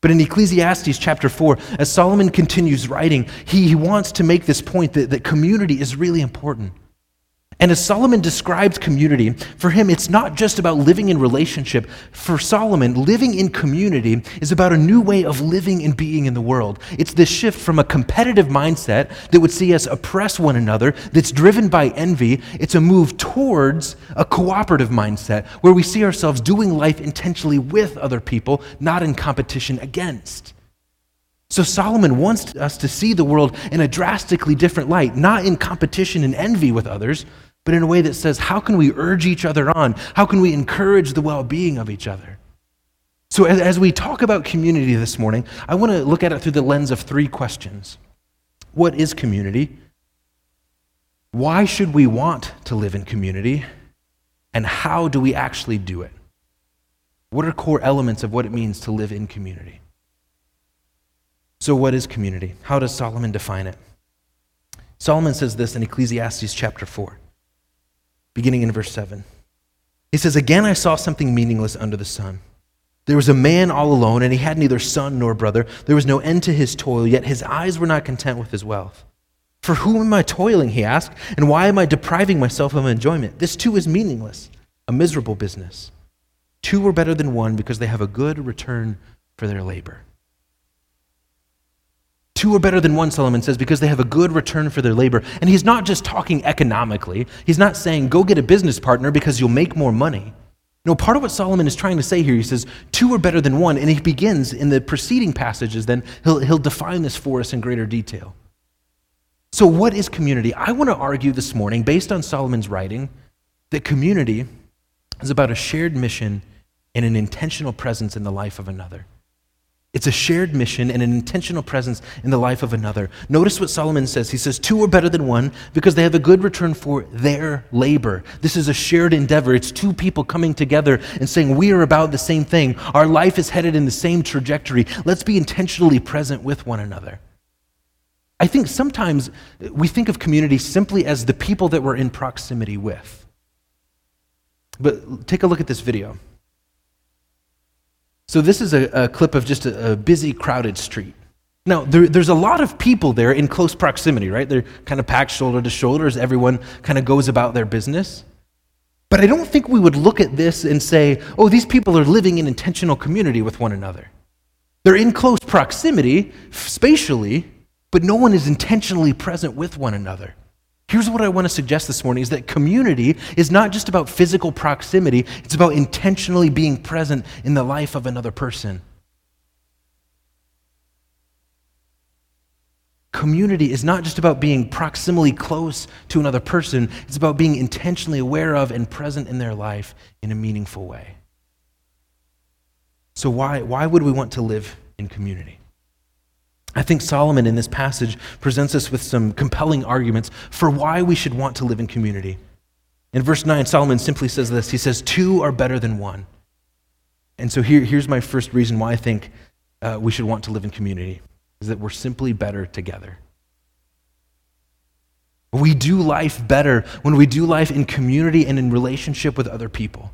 But 0.00 0.10
in 0.10 0.20
Ecclesiastes 0.20 0.98
chapter 0.98 1.28
4, 1.28 1.58
as 1.78 1.90
Solomon 1.90 2.30
continues 2.30 2.88
writing, 2.88 3.28
he, 3.44 3.68
he 3.68 3.74
wants 3.74 4.12
to 4.12 4.24
make 4.24 4.46
this 4.46 4.60
point 4.60 4.92
that, 4.94 5.10
that 5.10 5.24
community 5.24 5.80
is 5.80 5.96
really 5.96 6.20
important. 6.20 6.72
And 7.60 7.70
as 7.70 7.84
Solomon 7.84 8.20
describes 8.20 8.78
community, 8.78 9.30
for 9.30 9.70
him, 9.70 9.90
it's 9.90 10.10
not 10.10 10.34
just 10.34 10.58
about 10.58 10.78
living 10.78 11.10
in 11.10 11.18
relationship. 11.18 11.88
For 12.10 12.38
Solomon, 12.38 12.94
living 12.94 13.34
in 13.34 13.50
community 13.50 14.22
is 14.40 14.52
about 14.52 14.72
a 14.72 14.76
new 14.76 15.00
way 15.00 15.24
of 15.24 15.40
living 15.40 15.84
and 15.84 15.96
being 15.96 16.26
in 16.26 16.34
the 16.34 16.40
world. 16.40 16.78
It's 16.98 17.14
this 17.14 17.28
shift 17.28 17.60
from 17.60 17.78
a 17.78 17.84
competitive 17.84 18.46
mindset 18.46 19.10
that 19.30 19.40
would 19.40 19.50
see 19.50 19.74
us 19.74 19.86
oppress 19.86 20.40
one 20.40 20.56
another, 20.56 20.92
that's 21.12 21.30
driven 21.30 21.68
by 21.68 21.88
envy. 21.88 22.40
It's 22.54 22.74
a 22.74 22.80
move 22.80 23.16
towards 23.16 23.96
a 24.16 24.24
cooperative 24.24 24.90
mindset 24.90 25.46
where 25.62 25.72
we 25.72 25.82
see 25.82 26.04
ourselves 26.04 26.40
doing 26.40 26.76
life 26.76 27.00
intentionally 27.00 27.58
with 27.58 27.96
other 27.98 28.20
people, 28.20 28.62
not 28.80 29.02
in 29.02 29.14
competition 29.14 29.78
against. 29.78 30.54
So 31.52 31.62
Solomon 31.62 32.16
wants 32.16 32.56
us 32.56 32.78
to 32.78 32.88
see 32.88 33.12
the 33.12 33.26
world 33.26 33.54
in 33.70 33.82
a 33.82 33.86
drastically 33.86 34.54
different 34.54 34.88
light, 34.88 35.16
not 35.16 35.44
in 35.44 35.58
competition 35.58 36.24
and 36.24 36.34
envy 36.34 36.72
with 36.72 36.86
others, 36.86 37.26
but 37.64 37.74
in 37.74 37.82
a 37.82 37.86
way 37.86 38.00
that 38.00 38.14
says, 38.14 38.38
how 38.38 38.58
can 38.58 38.78
we 38.78 38.90
urge 38.94 39.26
each 39.26 39.44
other 39.44 39.70
on? 39.76 39.92
How 40.14 40.24
can 40.24 40.40
we 40.40 40.54
encourage 40.54 41.12
the 41.12 41.20
well 41.20 41.44
being 41.44 41.76
of 41.76 41.90
each 41.90 42.08
other? 42.08 42.38
So, 43.28 43.44
as, 43.44 43.60
as, 43.60 43.78
we 43.78 43.92
talk 43.92 44.22
about 44.22 44.46
community 44.46 44.94
this 44.94 45.18
morning, 45.18 45.44
I 45.68 45.74
want 45.74 45.92
to 45.92 46.02
look 46.02 46.22
at 46.22 46.32
it 46.32 46.40
through 46.40 46.52
the 46.52 46.62
lens 46.62 46.90
of 46.90 47.00
three 47.00 47.28
questions 47.28 47.98
What 48.72 48.94
is 48.94 49.12
community? 49.12 49.76
Why 51.32 51.66
should 51.66 51.92
we 51.92 52.06
want 52.06 52.50
to 52.64 52.76
live 52.76 52.94
in 52.94 53.04
community? 53.04 53.66
And 54.54 54.64
how 54.64 55.06
do 55.08 55.20
we 55.20 55.34
actually 55.34 55.76
do 55.76 56.00
it? 56.00 56.12
What 57.28 57.44
are 57.44 57.52
core 57.52 57.82
elements 57.82 58.22
of 58.22 58.32
what 58.32 58.46
it 58.46 58.52
means 58.52 58.80
to 58.80 58.90
live 58.90 59.12
in 59.12 59.26
community? 59.26 59.81
So, 61.62 61.76
what 61.76 61.94
is 61.94 62.08
community? 62.08 62.56
How 62.62 62.80
does 62.80 62.92
Solomon 62.92 63.30
define 63.30 63.68
it? 63.68 63.76
Solomon 64.98 65.32
says 65.32 65.54
this 65.54 65.76
in 65.76 65.84
Ecclesiastes 65.84 66.52
chapter 66.52 66.84
4 66.86 67.20
beginning 68.34 68.62
in 68.62 68.72
verse 68.72 68.90
7. 68.90 69.22
He 70.10 70.18
says, 70.18 70.34
Again, 70.34 70.64
I 70.64 70.72
saw 70.72 70.96
something 70.96 71.32
meaningless 71.32 71.76
under 71.76 71.96
the 71.96 72.04
sun. 72.04 72.40
There 73.06 73.14
was 73.14 73.28
a 73.28 73.34
man 73.34 73.70
all 73.70 73.92
alone, 73.92 74.24
and 74.24 74.32
he 74.32 74.40
had 74.40 74.58
neither 74.58 74.80
son 74.80 75.20
nor 75.20 75.34
brother. 75.34 75.64
There 75.86 75.94
was 75.94 76.04
no 76.04 76.18
end 76.18 76.42
to 76.42 76.52
his 76.52 76.74
toil, 76.74 77.06
yet 77.06 77.26
his 77.26 77.44
eyes 77.44 77.78
were 77.78 77.86
not 77.86 78.04
content 78.04 78.40
with 78.40 78.50
his 78.50 78.64
wealth. 78.64 79.04
For 79.60 79.76
whom 79.76 79.98
am 79.98 80.12
I 80.12 80.22
toiling, 80.22 80.70
he 80.70 80.82
asked, 80.82 81.16
and 81.36 81.48
why 81.48 81.68
am 81.68 81.78
I 81.78 81.86
depriving 81.86 82.40
myself 82.40 82.74
of 82.74 82.86
enjoyment? 82.86 83.38
This 83.38 83.54
too 83.54 83.76
is 83.76 83.86
meaningless, 83.86 84.50
a 84.88 84.92
miserable 84.92 85.36
business. 85.36 85.92
Two 86.60 86.84
are 86.88 86.92
better 86.92 87.14
than 87.14 87.34
one 87.34 87.54
because 87.54 87.78
they 87.78 87.86
have 87.86 88.00
a 88.00 88.08
good 88.08 88.44
return 88.44 88.98
for 89.36 89.46
their 89.46 89.62
labor. 89.62 90.00
Two 92.42 92.56
are 92.56 92.58
better 92.58 92.80
than 92.80 92.96
one, 92.96 93.12
Solomon 93.12 93.40
says, 93.40 93.56
because 93.56 93.78
they 93.78 93.86
have 93.86 94.00
a 94.00 94.04
good 94.04 94.32
return 94.32 94.68
for 94.68 94.82
their 94.82 94.94
labor. 94.94 95.22
And 95.40 95.48
he's 95.48 95.62
not 95.62 95.84
just 95.84 96.04
talking 96.04 96.44
economically. 96.44 97.28
He's 97.46 97.56
not 97.56 97.76
saying, 97.76 98.08
go 98.08 98.24
get 98.24 98.36
a 98.36 98.42
business 98.42 98.80
partner 98.80 99.12
because 99.12 99.38
you'll 99.38 99.48
make 99.48 99.76
more 99.76 99.92
money. 99.92 100.34
No, 100.84 100.96
part 100.96 101.16
of 101.16 101.22
what 101.22 101.30
Solomon 101.30 101.68
is 101.68 101.76
trying 101.76 101.98
to 101.98 102.02
say 102.02 102.20
here, 102.24 102.34
he 102.34 102.42
says, 102.42 102.66
two 102.90 103.14
are 103.14 103.18
better 103.18 103.40
than 103.40 103.60
one. 103.60 103.78
And 103.78 103.88
he 103.88 104.00
begins 104.00 104.52
in 104.52 104.70
the 104.70 104.80
preceding 104.80 105.32
passages, 105.32 105.86
then 105.86 106.02
he'll, 106.24 106.40
he'll 106.40 106.58
define 106.58 107.02
this 107.02 107.16
for 107.16 107.38
us 107.38 107.52
in 107.52 107.60
greater 107.60 107.86
detail. 107.86 108.34
So, 109.52 109.64
what 109.68 109.94
is 109.94 110.08
community? 110.08 110.52
I 110.52 110.72
want 110.72 110.90
to 110.90 110.96
argue 110.96 111.30
this 111.30 111.54
morning, 111.54 111.84
based 111.84 112.10
on 112.10 112.24
Solomon's 112.24 112.68
writing, 112.68 113.08
that 113.70 113.84
community 113.84 114.46
is 115.20 115.30
about 115.30 115.52
a 115.52 115.54
shared 115.54 115.94
mission 115.94 116.42
and 116.92 117.04
an 117.04 117.14
intentional 117.14 117.72
presence 117.72 118.16
in 118.16 118.24
the 118.24 118.32
life 118.32 118.58
of 118.58 118.66
another. 118.66 119.06
It's 119.92 120.06
a 120.06 120.10
shared 120.10 120.54
mission 120.54 120.90
and 120.90 121.02
an 121.02 121.12
intentional 121.12 121.62
presence 121.62 122.00
in 122.24 122.30
the 122.30 122.38
life 122.38 122.62
of 122.62 122.72
another. 122.72 123.10
Notice 123.28 123.60
what 123.60 123.68
Solomon 123.68 124.06
says. 124.06 124.30
He 124.30 124.38
says, 124.38 124.58
Two 124.58 124.82
are 124.82 124.88
better 124.88 125.10
than 125.10 125.26
one 125.26 125.52
because 125.74 125.94
they 125.94 126.02
have 126.02 126.14
a 126.14 126.18
good 126.18 126.42
return 126.42 126.72
for 126.72 127.02
their 127.12 127.66
labor. 127.72 128.24
This 128.40 128.56
is 128.56 128.68
a 128.68 128.74
shared 128.74 129.12
endeavor. 129.12 129.54
It's 129.54 129.70
two 129.70 129.92
people 129.92 130.24
coming 130.24 130.54
together 130.54 130.98
and 131.20 131.28
saying, 131.28 131.54
We 131.54 131.72
are 131.72 131.82
about 131.82 132.10
the 132.10 132.16
same 132.16 132.42
thing. 132.42 132.74
Our 132.94 133.06
life 133.06 133.38
is 133.38 133.50
headed 133.50 133.76
in 133.76 133.84
the 133.84 133.90
same 133.90 134.22
trajectory. 134.22 134.86
Let's 135.04 135.22
be 135.22 135.36
intentionally 135.36 136.00
present 136.00 136.42
with 136.42 136.64
one 136.64 136.80
another. 136.80 137.20
I 138.40 138.46
think 138.46 138.68
sometimes 138.68 139.30
we 139.60 139.88
think 139.88 140.08
of 140.08 140.18
community 140.18 140.56
simply 140.56 141.04
as 141.04 141.26
the 141.26 141.34
people 141.34 141.68
that 141.68 141.82
we're 141.82 141.96
in 141.96 142.08
proximity 142.08 142.78
with. 142.78 143.26
But 144.80 145.26
take 145.26 145.42
a 145.42 145.46
look 145.46 145.60
at 145.60 145.66
this 145.66 145.80
video. 145.80 146.16
So, 148.28 148.40
this 148.40 148.60
is 148.60 148.72
a, 148.72 149.04
a 149.04 149.08
clip 149.08 149.34
of 149.34 149.44
just 149.44 149.66
a, 149.66 149.92
a, 149.92 149.96
busy, 149.96 150.32
crowded 150.32 150.78
street. 150.78 151.14
Now, 151.66 151.84
there, 151.84 152.08
there's 152.08 152.28
a 152.28 152.34
lot 152.34 152.60
of 152.60 152.78
people 152.78 153.12
there 153.12 153.32
in 153.32 153.46
close 153.46 153.74
proximity, 153.74 154.30
right? 154.30 154.48
They're 154.48 154.64
kind 154.84 154.98
of 154.98 155.06
packed 155.06 155.30
shoulder 155.30 155.62
to 155.62 155.70
shoulder 155.70 156.06
as 156.06 156.16
everyone 156.16 156.58
kind 156.82 156.98
of 156.98 157.04
goes 157.04 157.28
about 157.28 157.54
their 157.54 157.64
business. 157.64 158.24
But 159.08 159.20
I 159.20 159.26
don't 159.26 159.46
think 159.46 159.68
we 159.68 159.78
would 159.78 159.94
look 159.94 160.20
at 160.20 160.36
this 160.36 160.64
and 160.64 160.82
say, 160.82 161.20
oh, 161.36 161.48
these 161.48 161.66
people 161.66 161.98
are 161.98 162.04
living 162.04 162.38
in 162.38 162.46
intentional 162.46 162.96
community 162.96 163.42
with 163.42 163.60
one 163.60 163.72
another. 163.72 164.10
They're 164.84 164.96
in 164.96 165.12
close 165.12 165.38
proximity, 165.38 166.32
spatially, 166.50 167.46
but 167.90 168.02
no 168.02 168.14
one 168.14 168.32
is 168.32 168.48
intentionally 168.48 169.12
present 169.12 169.54
with 169.54 169.76
one 169.76 169.94
another. 169.94 170.34
Here's 170.92 171.08
what 171.08 171.22
I 171.22 171.30
want 171.30 171.46
to 171.46 171.48
suggest 171.48 171.86
this 171.86 172.04
morning 172.04 172.20
is 172.20 172.28
that 172.28 172.46
community 172.46 173.16
is 173.34 173.50
not 173.50 173.72
just 173.72 173.88
about 173.88 174.10
physical 174.10 174.52
proximity, 174.52 175.24
it's 175.42 175.54
about 175.54 175.72
intentionally 175.72 176.50
being 176.50 176.76
present 176.76 177.24
in 177.44 177.54
the 177.54 177.62
life 177.62 177.94
of 177.94 178.04
another 178.04 178.30
person. 178.30 178.82
Community 183.10 183.72
is 183.72 183.82
not 183.82 184.04
just 184.04 184.18
about 184.18 184.38
being 184.38 184.68
proximally 184.68 185.34
close 185.34 185.88
to 186.08 186.20
another 186.20 186.40
person, 186.40 186.90
it's 187.08 187.16
about 187.16 187.38
being 187.38 187.54
intentionally 187.56 188.18
aware 188.18 188.54
of 188.54 188.70
and 188.70 188.90
present 188.90 189.28
in 189.28 189.38
their 189.38 189.54
life 189.54 189.94
in 190.20 190.30
a 190.30 190.34
meaningful 190.34 190.86
way. 190.86 191.14
So, 193.14 193.30
why, 193.30 193.62
why 193.62 193.86
would 193.86 194.02
we 194.02 194.12
want 194.12 194.32
to 194.32 194.42
live 194.42 194.76
in 194.98 195.08
community? 195.08 195.58
I 196.74 196.82
think 196.82 197.02
Solomon 197.02 197.46
in 197.46 197.54
this 197.54 197.68
passage 197.68 198.16
presents 198.40 198.74
us 198.74 198.90
with 198.90 199.02
some 199.02 199.32
compelling 199.32 199.84
arguments 199.84 200.30
for 200.50 200.70
why 200.70 201.02
we 201.02 201.14
should 201.14 201.34
want 201.34 201.56
to 201.56 201.64
live 201.64 201.80
in 201.80 201.86
community. 201.86 202.38
In 203.12 203.22
verse 203.22 203.44
9, 203.44 203.66
Solomon 203.66 203.98
simply 203.98 204.28
says 204.28 204.50
this 204.50 204.70
He 204.70 204.78
says, 204.78 205.02
Two 205.02 205.42
are 205.42 205.52
better 205.52 205.78
than 205.78 205.98
one. 205.98 206.26
And 207.38 207.50
so 207.52 207.62
here, 207.62 207.80
here's 207.80 208.08
my 208.08 208.20
first 208.20 208.52
reason 208.54 208.78
why 208.78 208.92
I 208.92 208.96
think 208.96 209.30
uh, 209.82 209.98
we 210.00 210.12
should 210.12 210.24
want 210.24 210.44
to 210.44 210.50
live 210.50 210.64
in 210.64 210.70
community 210.70 211.20
is 211.60 211.68
that 211.68 211.78
we're 211.78 211.90
simply 211.90 212.32
better 212.32 212.66
together. 212.66 213.18
We 215.52 215.74
do 215.74 216.00
life 216.00 216.46
better 216.46 216.84
when 217.02 217.16
we 217.16 217.26
do 217.26 217.44
life 217.44 217.70
in 217.70 217.84
community 217.84 218.46
and 218.46 218.58
in 218.58 218.70
relationship 218.70 219.36
with 219.36 219.46
other 219.46 219.68
people. 219.68 220.10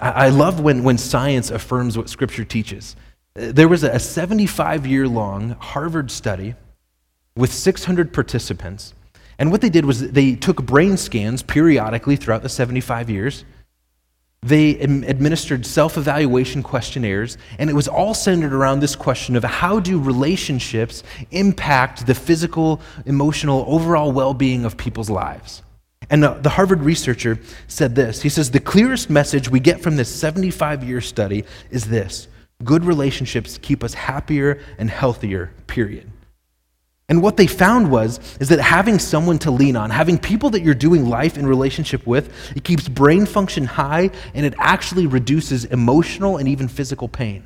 I, 0.00 0.10
I 0.10 0.28
love 0.30 0.60
when, 0.60 0.82
when 0.82 0.96
science 0.96 1.50
affirms 1.50 1.98
what 1.98 2.08
Scripture 2.08 2.44
teaches. 2.44 2.96
There 3.34 3.66
was 3.66 3.82
a 3.82 3.98
75 3.98 4.86
year 4.86 5.08
long 5.08 5.56
Harvard 5.58 6.10
study 6.12 6.54
with 7.36 7.52
600 7.52 8.12
participants. 8.12 8.94
And 9.38 9.50
what 9.50 9.60
they 9.60 9.70
did 9.70 9.84
was 9.84 10.12
they 10.12 10.36
took 10.36 10.64
brain 10.64 10.96
scans 10.96 11.42
periodically 11.42 12.14
throughout 12.14 12.42
the 12.42 12.48
75 12.48 13.10
years. 13.10 13.44
they 14.44 14.78
administered 14.78 15.66
self 15.66 15.96
evaluation 15.96 16.62
questionnaires, 16.62 17.36
and 17.58 17.68
it 17.68 17.72
was 17.72 17.88
all 17.88 18.14
centered 18.14 18.52
around 18.52 18.78
this 18.80 18.94
question 18.94 19.34
of 19.34 19.42
how 19.42 19.80
do 19.80 19.98
relationships 19.98 21.02
impact 21.32 22.06
the 22.06 22.14
physical, 22.14 22.80
emotional, 23.06 23.64
overall 23.66 24.12
well 24.12 24.34
being 24.34 24.64
of 24.64 24.76
people's 24.76 25.10
lives. 25.10 25.62
And 26.10 26.22
the 26.22 26.50
Harvard 26.50 26.82
researcher 26.82 27.40
said 27.66 27.96
this 27.96 28.22
He 28.22 28.28
says, 28.28 28.52
The 28.52 28.60
clearest 28.60 29.10
message 29.10 29.48
we 29.48 29.58
get 29.58 29.80
from 29.80 29.96
this 29.96 30.14
75 30.14 30.84
year 30.84 31.00
study 31.00 31.44
is 31.70 31.86
this 31.86 32.28
good 32.62 32.84
relationships 32.84 33.58
keep 33.58 33.82
us 33.82 33.94
happier 33.94 34.60
and 34.78 34.88
healthier, 34.88 35.52
period. 35.66 36.10
And 37.08 37.22
what 37.22 37.36
they 37.36 37.46
found 37.46 37.90
was 37.90 38.18
is 38.40 38.48
that 38.48 38.60
having 38.60 38.98
someone 38.98 39.38
to 39.40 39.50
lean 39.50 39.76
on, 39.76 39.90
having 39.90 40.18
people 40.18 40.50
that 40.50 40.62
you're 40.62 40.74
doing 40.74 41.08
life 41.08 41.36
in 41.36 41.46
relationship 41.46 42.06
with, 42.06 42.32
it 42.56 42.64
keeps 42.64 42.88
brain 42.88 43.26
function 43.26 43.64
high 43.66 44.10
and 44.32 44.46
it 44.46 44.54
actually 44.58 45.06
reduces 45.06 45.66
emotional 45.66 46.38
and 46.38 46.48
even 46.48 46.66
physical 46.66 47.08
pain. 47.08 47.44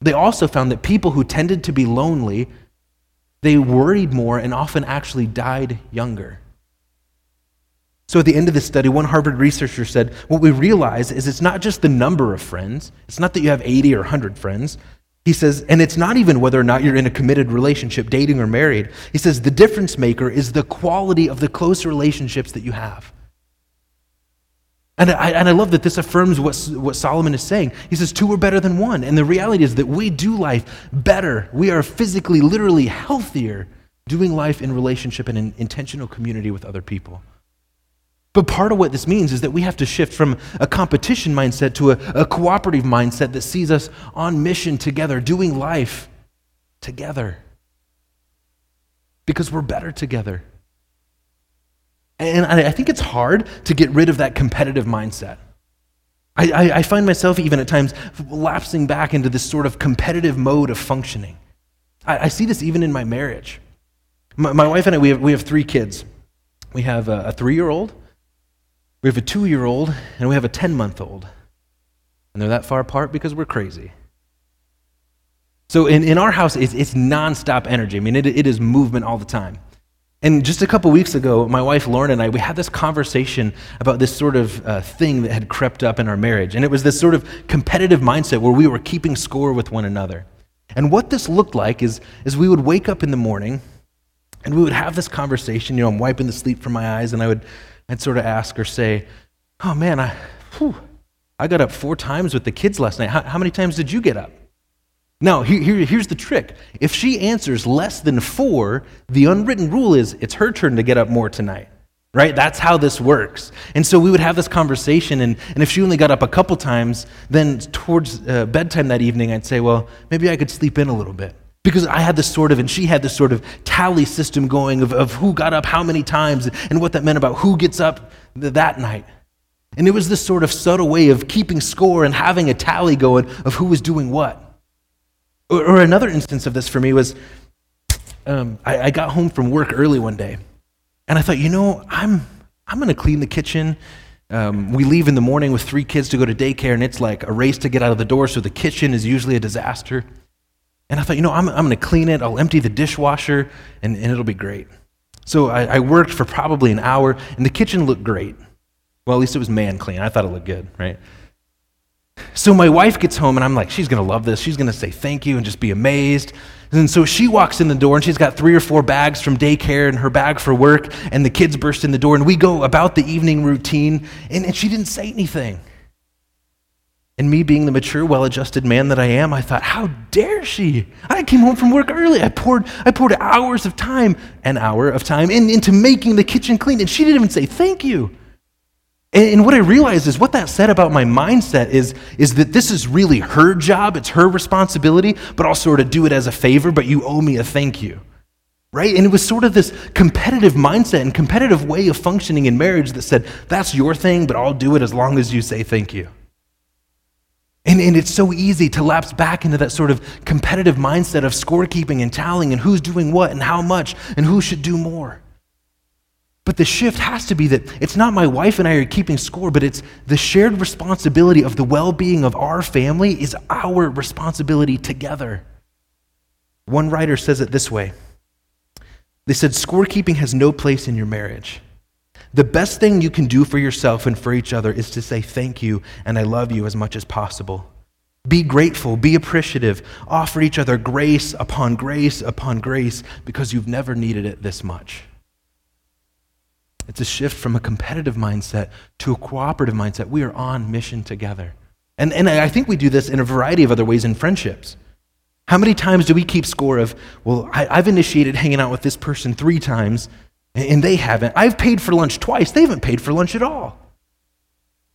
They 0.00 0.12
also 0.12 0.48
found 0.48 0.72
that 0.72 0.82
people 0.82 1.12
who 1.12 1.22
tended 1.22 1.64
to 1.64 1.72
be 1.72 1.86
lonely, 1.86 2.48
they 3.42 3.56
worried 3.56 4.12
more 4.12 4.38
and 4.38 4.52
often 4.52 4.84
actually 4.84 5.26
died 5.26 5.78
younger. 5.92 6.40
So 8.06 8.18
at 8.18 8.26
the 8.26 8.34
end 8.34 8.48
of 8.48 8.54
this 8.54 8.66
study, 8.66 8.88
one 8.88 9.06
Harvard 9.06 9.38
researcher 9.38 9.84
said, 9.84 10.12
What 10.28 10.40
we 10.40 10.50
realize 10.50 11.10
is 11.10 11.26
it's 11.26 11.40
not 11.40 11.60
just 11.60 11.82
the 11.82 11.88
number 11.88 12.34
of 12.34 12.42
friends, 12.42 12.92
it's 13.08 13.18
not 13.18 13.32
that 13.34 13.40
you 13.40 13.48
have 13.48 13.62
80 13.64 13.94
or 13.94 14.00
100 14.00 14.38
friends, 14.38 14.78
he 15.24 15.32
says, 15.32 15.64
and 15.70 15.80
it's 15.80 15.96
not 15.96 16.18
even 16.18 16.40
whether 16.40 16.60
or 16.60 16.64
not 16.64 16.82
you're 16.82 16.96
in 16.96 17.06
a 17.06 17.10
committed 17.10 17.50
relationship, 17.50 18.10
dating 18.10 18.40
or 18.40 18.46
married. 18.46 18.90
He 19.10 19.18
says 19.18 19.40
the 19.40 19.50
difference 19.50 19.96
maker 19.96 20.28
is 20.28 20.52
the 20.52 20.64
quality 20.64 21.30
of 21.30 21.40
the 21.40 21.48
close 21.48 21.86
relationships 21.86 22.52
that 22.52 22.60
you 22.60 22.72
have. 22.72 23.10
And 24.98 25.10
I, 25.10 25.30
and 25.30 25.48
I 25.48 25.52
love 25.52 25.70
that 25.70 25.82
this 25.82 25.98
affirms 25.98 26.38
what, 26.38 26.54
what 26.76 26.94
Solomon 26.94 27.34
is 27.34 27.42
saying. 27.42 27.72
He 27.90 27.96
says, 27.96 28.12
two 28.12 28.30
are 28.32 28.36
better 28.36 28.60
than 28.60 28.78
one. 28.78 29.02
And 29.02 29.16
the 29.16 29.24
reality 29.24 29.64
is 29.64 29.74
that 29.76 29.86
we 29.86 30.10
do 30.10 30.36
life 30.36 30.88
better. 30.92 31.48
We 31.52 31.70
are 31.70 31.82
physically, 31.82 32.40
literally 32.42 32.86
healthier 32.86 33.66
doing 34.06 34.36
life 34.36 34.60
in 34.60 34.72
relationship 34.72 35.26
and 35.28 35.38
in 35.38 35.54
intentional 35.56 36.06
community 36.06 36.50
with 36.50 36.64
other 36.66 36.82
people. 36.82 37.22
But 38.34 38.48
part 38.48 38.72
of 38.72 38.78
what 38.78 38.90
this 38.90 39.06
means 39.06 39.32
is 39.32 39.40
that 39.42 39.52
we 39.52 39.62
have 39.62 39.76
to 39.76 39.86
shift 39.86 40.12
from 40.12 40.36
a 40.58 40.66
competition 40.66 41.32
mindset 41.34 41.72
to 41.74 41.92
a, 41.92 41.98
a, 42.22 42.26
cooperative 42.26 42.84
mindset 42.84 43.32
that 43.32 43.42
sees 43.42 43.70
us 43.70 43.88
on 44.12 44.42
mission 44.42 44.76
together, 44.76 45.20
doing 45.20 45.56
life 45.56 46.08
together. 46.80 47.38
Because 49.24 49.52
we're 49.52 49.62
better 49.62 49.92
together. 49.92 50.42
And 52.18 52.44
I, 52.44 52.66
I 52.66 52.70
think 52.72 52.88
it's 52.88 53.00
hard 53.00 53.48
to 53.66 53.74
get 53.74 53.90
rid 53.90 54.08
of 54.08 54.16
that 54.16 54.34
competitive 54.34 54.84
mindset. 54.84 55.38
I, 56.36 56.50
I, 56.50 56.78
I 56.78 56.82
find 56.82 57.06
myself 57.06 57.38
even 57.38 57.60
at 57.60 57.68
times 57.68 57.94
lapsing 58.28 58.88
back 58.88 59.14
into 59.14 59.28
this 59.28 59.48
sort 59.48 59.64
of 59.64 59.78
competitive 59.78 60.36
mode 60.36 60.70
of 60.70 60.78
functioning. 60.78 61.38
I, 62.04 62.28
see 62.28 62.44
this 62.44 62.62
even 62.62 62.82
in 62.82 62.92
my 62.92 63.04
marriage. 63.04 63.60
My, 64.36 64.52
my, 64.52 64.66
wife 64.66 64.86
and 64.86 64.94
I, 64.94 64.98
we 64.98 65.08
have, 65.10 65.20
we 65.20 65.32
have 65.32 65.42
three 65.42 65.64
kids. 65.64 66.04
We 66.74 66.82
have 66.82 67.08
a, 67.08 67.26
a 67.26 67.32
three 67.32 67.54
year 67.54 67.70
old 67.70 67.94
we 69.04 69.08
have 69.08 69.18
a 69.18 69.20
two 69.20 69.44
year 69.44 69.66
old 69.66 69.94
and 70.18 70.30
we 70.30 70.34
have 70.34 70.46
a 70.46 70.48
10 70.48 70.72
month 70.72 70.98
old. 70.98 71.28
And 72.32 72.40
they're 72.40 72.48
that 72.48 72.64
far 72.64 72.80
apart 72.80 73.12
because 73.12 73.34
we're 73.34 73.44
crazy. 73.44 73.92
So 75.68 75.86
in, 75.86 76.02
in 76.02 76.16
our 76.16 76.30
house, 76.30 76.56
it's, 76.56 76.72
it's 76.72 76.94
nonstop 76.94 77.66
energy. 77.66 77.98
I 77.98 78.00
mean, 78.00 78.16
it, 78.16 78.24
it 78.24 78.46
is 78.46 78.60
movement 78.60 79.04
all 79.04 79.18
the 79.18 79.26
time. 79.26 79.58
And 80.22 80.42
just 80.42 80.62
a 80.62 80.66
couple 80.66 80.90
weeks 80.90 81.14
ago, 81.14 81.46
my 81.46 81.60
wife 81.60 81.86
Lauren 81.86 82.12
and 82.12 82.22
I, 82.22 82.30
we 82.30 82.40
had 82.40 82.56
this 82.56 82.70
conversation 82.70 83.52
about 83.78 83.98
this 83.98 84.16
sort 84.16 84.36
of 84.36 84.66
uh, 84.66 84.80
thing 84.80 85.20
that 85.24 85.32
had 85.32 85.50
crept 85.50 85.84
up 85.84 86.00
in 86.00 86.08
our 86.08 86.16
marriage. 86.16 86.54
And 86.54 86.64
it 86.64 86.70
was 86.70 86.82
this 86.82 86.98
sort 86.98 87.14
of 87.14 87.28
competitive 87.46 88.00
mindset 88.00 88.38
where 88.38 88.54
we 88.54 88.66
were 88.66 88.78
keeping 88.78 89.16
score 89.16 89.52
with 89.52 89.70
one 89.70 89.84
another. 89.84 90.24
And 90.76 90.90
what 90.90 91.10
this 91.10 91.28
looked 91.28 91.54
like 91.54 91.82
is, 91.82 92.00
is 92.24 92.38
we 92.38 92.48
would 92.48 92.60
wake 92.60 92.88
up 92.88 93.02
in 93.02 93.10
the 93.10 93.18
morning 93.18 93.60
and 94.46 94.54
we 94.54 94.62
would 94.62 94.72
have 94.72 94.96
this 94.96 95.08
conversation. 95.08 95.76
You 95.76 95.84
know, 95.84 95.88
I'm 95.88 95.98
wiping 95.98 96.26
the 96.26 96.32
sleep 96.32 96.62
from 96.62 96.72
my 96.72 96.98
eyes, 96.98 97.12
and 97.12 97.22
I 97.22 97.28
would 97.28 97.42
I'd 97.88 98.00
sort 98.00 98.18
of 98.18 98.24
ask 98.24 98.58
or 98.58 98.64
say, 98.64 99.06
Oh 99.60 99.74
man, 99.74 100.00
I, 100.00 100.14
whew, 100.58 100.74
I 101.38 101.48
got 101.48 101.60
up 101.60 101.72
four 101.72 101.96
times 101.96 102.34
with 102.34 102.44
the 102.44 102.52
kids 102.52 102.78
last 102.78 102.98
night. 102.98 103.10
How, 103.10 103.22
how 103.22 103.38
many 103.38 103.50
times 103.50 103.76
did 103.76 103.90
you 103.90 104.00
get 104.00 104.16
up? 104.16 104.30
Now, 105.20 105.42
here, 105.42 105.60
here, 105.60 105.76
here's 105.86 106.06
the 106.06 106.14
trick. 106.14 106.54
If 106.80 106.94
she 106.94 107.20
answers 107.20 107.66
less 107.66 108.00
than 108.00 108.20
four, 108.20 108.84
the 109.08 109.26
unwritten 109.26 109.70
rule 109.70 109.94
is 109.94 110.14
it's 110.20 110.34
her 110.34 110.52
turn 110.52 110.76
to 110.76 110.82
get 110.82 110.98
up 110.98 111.08
more 111.08 111.30
tonight, 111.30 111.68
right? 112.12 112.34
That's 112.36 112.58
how 112.58 112.76
this 112.76 113.00
works. 113.00 113.52
And 113.74 113.86
so 113.86 113.98
we 113.98 114.10
would 114.10 114.20
have 114.20 114.36
this 114.36 114.48
conversation, 114.48 115.20
and, 115.20 115.36
and 115.54 115.62
if 115.62 115.70
she 115.70 115.82
only 115.82 115.96
got 115.96 116.10
up 116.10 116.22
a 116.22 116.28
couple 116.28 116.56
times, 116.56 117.06
then 117.30 117.58
towards 117.58 118.26
uh, 118.28 118.46
bedtime 118.46 118.88
that 118.88 119.02
evening, 119.02 119.32
I'd 119.32 119.46
say, 119.46 119.60
well, 119.60 119.88
maybe 120.10 120.28
I 120.28 120.36
could 120.36 120.50
sleep 120.50 120.78
in 120.78 120.88
a 120.88 120.96
little 120.96 121.14
bit. 121.14 121.34
Because 121.64 121.86
I 121.86 121.98
had 121.98 122.14
this 122.14 122.30
sort 122.30 122.52
of, 122.52 122.60
and 122.60 122.70
she 122.70 122.86
had 122.86 123.02
this 123.02 123.16
sort 123.16 123.32
of 123.32 123.44
tally 123.64 124.04
system 124.04 124.46
going 124.46 124.82
of, 124.82 124.92
of 124.92 125.12
who 125.14 125.32
got 125.32 125.52
up 125.52 125.66
how 125.66 125.82
many 125.82 126.04
times 126.04 126.48
and 126.70 126.80
what 126.80 126.92
that 126.92 127.02
meant 127.02 127.18
about 127.18 127.38
who 127.38 127.56
gets 127.56 127.80
up 127.80 128.12
that 128.36 128.78
night. 128.78 129.04
And 129.76 129.88
it 129.88 129.90
was 129.90 130.08
this 130.08 130.24
sort 130.24 130.44
of 130.44 130.52
subtle 130.52 130.88
way 130.88 131.08
of 131.08 131.26
keeping 131.26 131.60
score 131.60 132.04
and 132.04 132.14
having 132.14 132.48
a 132.48 132.54
tally 132.54 132.94
going 132.94 133.26
of 133.44 133.54
who 133.54 133.64
was 133.64 133.80
doing 133.80 134.10
what. 134.10 134.40
Or, 135.50 135.64
or 135.64 135.80
another 135.80 136.08
instance 136.08 136.46
of 136.46 136.54
this 136.54 136.68
for 136.68 136.80
me 136.80 136.92
was 136.92 137.16
um, 138.26 138.58
I, 138.64 138.82
I 138.82 138.90
got 138.90 139.10
home 139.10 139.28
from 139.28 139.50
work 139.50 139.72
early 139.72 139.98
one 139.98 140.16
day, 140.16 140.38
and 141.08 141.18
I 141.18 141.22
thought, 141.22 141.38
you 141.38 141.50
know, 141.50 141.84
I'm, 141.88 142.26
I'm 142.66 142.78
going 142.78 142.88
to 142.88 142.94
clean 142.94 143.20
the 143.20 143.26
kitchen. 143.26 143.76
Um, 144.30 144.72
we 144.72 144.84
leave 144.84 145.08
in 145.08 145.14
the 145.14 145.20
morning 145.20 145.52
with 145.52 145.62
three 145.62 145.84
kids 145.84 146.08
to 146.10 146.16
go 146.16 146.24
to 146.24 146.34
daycare, 146.34 146.72
and 146.72 146.82
it's 146.82 147.00
like 147.00 147.24
a 147.24 147.32
race 147.32 147.58
to 147.58 147.68
get 147.68 147.82
out 147.82 147.92
of 147.92 147.98
the 147.98 148.04
door, 148.04 148.26
so 148.28 148.40
the 148.40 148.50
kitchen 148.50 148.94
is 148.94 149.04
usually 149.04 149.36
a 149.36 149.40
disaster. 149.40 150.04
And 150.94 151.00
I 151.00 151.02
thought, 151.02 151.16
you 151.16 151.22
know, 151.22 151.32
I'm, 151.32 151.48
I'm 151.48 151.66
going 151.66 151.70
to 151.70 151.76
clean 151.76 152.08
it. 152.08 152.22
I'll 152.22 152.38
empty 152.38 152.60
the 152.60 152.68
dishwasher, 152.68 153.50
and, 153.82 153.96
and 153.96 154.12
it'll 154.12 154.22
be 154.22 154.32
great. 154.32 154.68
So 155.24 155.48
I, 155.48 155.64
I, 155.64 155.78
worked 155.80 156.12
for 156.12 156.24
probably 156.24 156.70
an 156.70 156.78
hour, 156.78 157.16
and 157.36 157.44
the 157.44 157.50
kitchen 157.50 157.84
looked 157.84 158.04
great. 158.04 158.36
Well, 159.04 159.16
at 159.16 159.20
least 159.20 159.34
it 159.34 159.40
was 159.40 159.50
man 159.50 159.76
clean. 159.76 159.98
I 159.98 160.08
thought 160.08 160.24
it 160.24 160.28
looked 160.28 160.46
good, 160.46 160.68
right? 160.78 160.96
So 162.34 162.54
my 162.54 162.68
wife 162.68 163.00
gets 163.00 163.16
home, 163.16 163.36
and 163.36 163.42
I'm 163.42 163.56
like, 163.56 163.70
she's 163.70 163.88
going 163.88 164.00
to 164.00 164.08
love 164.08 164.24
this. 164.24 164.38
She's 164.38 164.56
going 164.56 164.68
to 164.68 164.72
say 164.72 164.92
thank 164.92 165.26
you 165.26 165.36
and 165.36 165.44
just 165.44 165.58
be 165.58 165.72
amazed. 165.72 166.32
And 166.70 166.88
so 166.88 167.04
she 167.04 167.26
walks 167.26 167.60
in 167.60 167.66
the 167.66 167.74
door, 167.74 167.96
and 167.96 168.04
she's 168.04 168.16
got 168.16 168.36
three 168.36 168.54
or 168.54 168.60
four 168.60 168.84
bags 168.84 169.20
from 169.20 169.36
daycare 169.36 169.88
and 169.88 169.98
her 169.98 170.10
bag 170.10 170.38
for 170.38 170.54
work, 170.54 170.94
and 171.10 171.26
the 171.26 171.30
kids 171.30 171.56
burst 171.56 171.82
in 171.82 171.90
the 171.90 171.98
door, 171.98 172.14
and 172.14 172.24
we 172.24 172.36
go 172.36 172.62
about 172.62 172.94
the 172.94 173.02
evening 173.02 173.42
routine, 173.42 174.06
and, 174.30 174.46
and 174.46 174.54
she 174.54 174.68
didn't 174.68 174.86
say 174.86 175.10
anything. 175.10 175.58
And 177.16 177.30
me 177.30 177.44
being 177.44 177.64
the 177.64 177.70
mature, 177.70 178.04
well-adjusted 178.04 178.64
man 178.64 178.88
that 178.88 178.98
I 178.98 179.04
am, 179.04 179.32
I 179.32 179.40
thought, 179.40 179.62
how 179.62 179.86
dare 180.10 180.44
she? 180.44 180.88
I 181.08 181.22
came 181.22 181.40
home 181.40 181.54
from 181.54 181.70
work 181.70 181.90
early. 181.90 182.20
I 182.20 182.28
poured, 182.28 182.66
I 182.84 182.90
poured 182.90 183.12
hours 183.20 183.66
of 183.66 183.76
time, 183.76 184.16
an 184.42 184.58
hour 184.58 184.88
of 184.88 185.04
time, 185.04 185.30
in, 185.30 185.48
into 185.48 185.70
making 185.70 186.16
the 186.16 186.24
kitchen 186.24 186.58
clean, 186.58 186.80
and 186.80 186.90
she 186.90 187.04
didn't 187.04 187.16
even 187.16 187.30
say 187.30 187.46
thank 187.46 187.84
you. 187.84 188.10
And, 189.12 189.28
and 189.30 189.44
what 189.44 189.54
I 189.54 189.58
realized 189.58 190.08
is 190.08 190.18
what 190.18 190.32
that 190.32 190.48
said 190.48 190.70
about 190.70 190.90
my 190.90 191.04
mindset 191.04 191.70
is, 191.70 191.94
is 192.18 192.34
that 192.34 192.52
this 192.52 192.72
is 192.72 192.88
really 192.88 193.20
her 193.20 193.54
job, 193.54 193.96
it's 193.96 194.08
her 194.08 194.28
responsibility, 194.28 195.16
but 195.36 195.46
I'll 195.46 195.54
sort 195.54 195.78
of 195.78 195.90
do 195.90 196.06
it 196.06 196.12
as 196.12 196.26
a 196.26 196.32
favor, 196.32 196.72
but 196.72 196.84
you 196.84 197.04
owe 197.04 197.20
me 197.20 197.36
a 197.36 197.44
thank 197.44 197.80
you. 197.80 198.00
Right? 198.72 198.96
And 198.96 199.06
it 199.06 199.12
was 199.12 199.24
sort 199.24 199.44
of 199.44 199.54
this 199.54 199.72
competitive 199.94 200.54
mindset 200.54 201.02
and 201.02 201.14
competitive 201.14 201.64
way 201.64 201.86
of 201.86 201.96
functioning 201.96 202.46
in 202.46 202.58
marriage 202.58 202.90
that 202.90 203.02
said, 203.02 203.24
that's 203.46 203.72
your 203.72 203.94
thing, 203.94 204.26
but 204.26 204.34
I'll 204.34 204.52
do 204.52 204.74
it 204.74 204.82
as 204.82 204.92
long 204.92 205.16
as 205.16 205.32
you 205.32 205.42
say 205.42 205.62
thank 205.62 205.94
you. 205.94 206.08
And, 207.66 207.80
and 207.80 207.96
it's 207.96 208.12
so 208.12 208.32
easy 208.32 208.68
to 208.70 208.82
lapse 208.82 209.12
back 209.12 209.44
into 209.44 209.56
that 209.58 209.72
sort 209.72 209.90
of 209.90 210.24
competitive 210.24 210.76
mindset 210.76 211.24
of 211.24 211.32
scorekeeping 211.32 212.02
and 212.02 212.12
tallying 212.12 212.52
and 212.52 212.60
who's 212.60 212.80
doing 212.80 213.10
what 213.10 213.30
and 213.30 213.42
how 213.42 213.62
much 213.62 213.94
and 214.16 214.26
who 214.26 214.40
should 214.40 214.60
do 214.60 214.76
more. 214.76 215.22
But 216.44 216.58
the 216.58 216.64
shift 216.64 216.98
has 216.98 217.24
to 217.26 217.34
be 217.34 217.46
that 217.48 217.82
it's 217.82 217.96
not 217.96 218.12
my 218.12 218.26
wife 218.26 218.58
and 218.58 218.68
I 218.68 218.74
are 218.74 218.84
keeping 218.84 219.16
score, 219.16 219.50
but 219.50 219.62
it's 219.62 219.82
the 220.06 220.16
shared 220.16 220.60
responsibility 220.60 221.42
of 221.42 221.56
the 221.56 221.64
well 221.64 221.90
being 221.90 222.22
of 222.22 222.36
our 222.36 222.60
family 222.60 223.20
is 223.20 223.34
our 223.48 223.88
responsibility 223.88 224.76
together. 224.76 225.42
One 226.66 226.90
writer 226.90 227.16
says 227.16 227.40
it 227.40 227.50
this 227.50 227.70
way 227.70 227.92
They 229.26 229.32
said, 229.32 229.52
Scorekeeping 229.52 230.16
has 230.16 230.34
no 230.34 230.52
place 230.52 230.86
in 230.86 230.96
your 230.96 231.06
marriage. 231.06 231.62
The 232.34 232.44
best 232.44 232.80
thing 232.80 233.00
you 233.00 233.10
can 233.10 233.26
do 233.26 233.44
for 233.44 233.58
yourself 233.58 234.06
and 234.06 234.18
for 234.18 234.32
each 234.32 234.52
other 234.52 234.72
is 234.72 234.90
to 234.90 235.02
say 235.02 235.20
thank 235.20 235.62
you 235.62 235.82
and 236.04 236.18
I 236.18 236.22
love 236.24 236.50
you 236.50 236.66
as 236.66 236.74
much 236.74 236.96
as 236.96 237.04
possible. 237.04 237.70
Be 238.26 238.42
grateful, 238.42 238.96
be 238.96 239.14
appreciative, 239.14 239.82
offer 240.08 240.40
each 240.40 240.58
other 240.58 240.76
grace 240.76 241.32
upon 241.38 241.76
grace 241.76 242.22
upon 242.22 242.58
grace 242.58 243.04
because 243.24 243.52
you've 243.52 243.68
never 243.68 243.94
needed 243.94 244.26
it 244.26 244.42
this 244.42 244.64
much. 244.64 245.04
It's 246.88 247.00
a 247.00 247.04
shift 247.04 247.36
from 247.36 247.54
a 247.54 247.60
competitive 247.60 248.16
mindset 248.16 248.70
to 248.98 249.12
a 249.12 249.16
cooperative 249.16 249.76
mindset. 249.76 250.08
We 250.08 250.24
are 250.24 250.32
on 250.32 250.72
mission 250.72 251.04
together. 251.04 251.54
And, 251.98 252.12
and 252.12 252.28
I 252.28 252.48
think 252.48 252.66
we 252.66 252.76
do 252.76 252.90
this 252.90 253.08
in 253.08 253.20
a 253.20 253.24
variety 253.24 253.62
of 253.62 253.70
other 253.70 253.84
ways 253.84 254.04
in 254.04 254.16
friendships. 254.16 254.76
How 255.46 255.58
many 255.58 255.74
times 255.74 256.06
do 256.06 256.14
we 256.14 256.24
keep 256.24 256.46
score 256.46 256.78
of, 256.78 256.96
well, 257.22 257.48
I, 257.52 257.76
have 257.76 257.86
initiated 257.86 258.34
hanging 258.34 258.60
out 258.60 258.70
with 258.70 258.82
this 258.82 258.96
person 258.96 259.34
three 259.34 259.60
times, 259.60 260.08
and 260.54 260.82
they 260.82 260.96
haven't. 260.96 261.32
I've 261.36 261.58
paid 261.58 261.82
for 261.82 261.92
lunch 261.92 262.20
twice. 262.20 262.52
They 262.52 262.62
haven't 262.62 262.80
paid 262.80 263.00
for 263.00 263.12
lunch 263.12 263.34
at 263.34 263.42
all. 263.42 263.78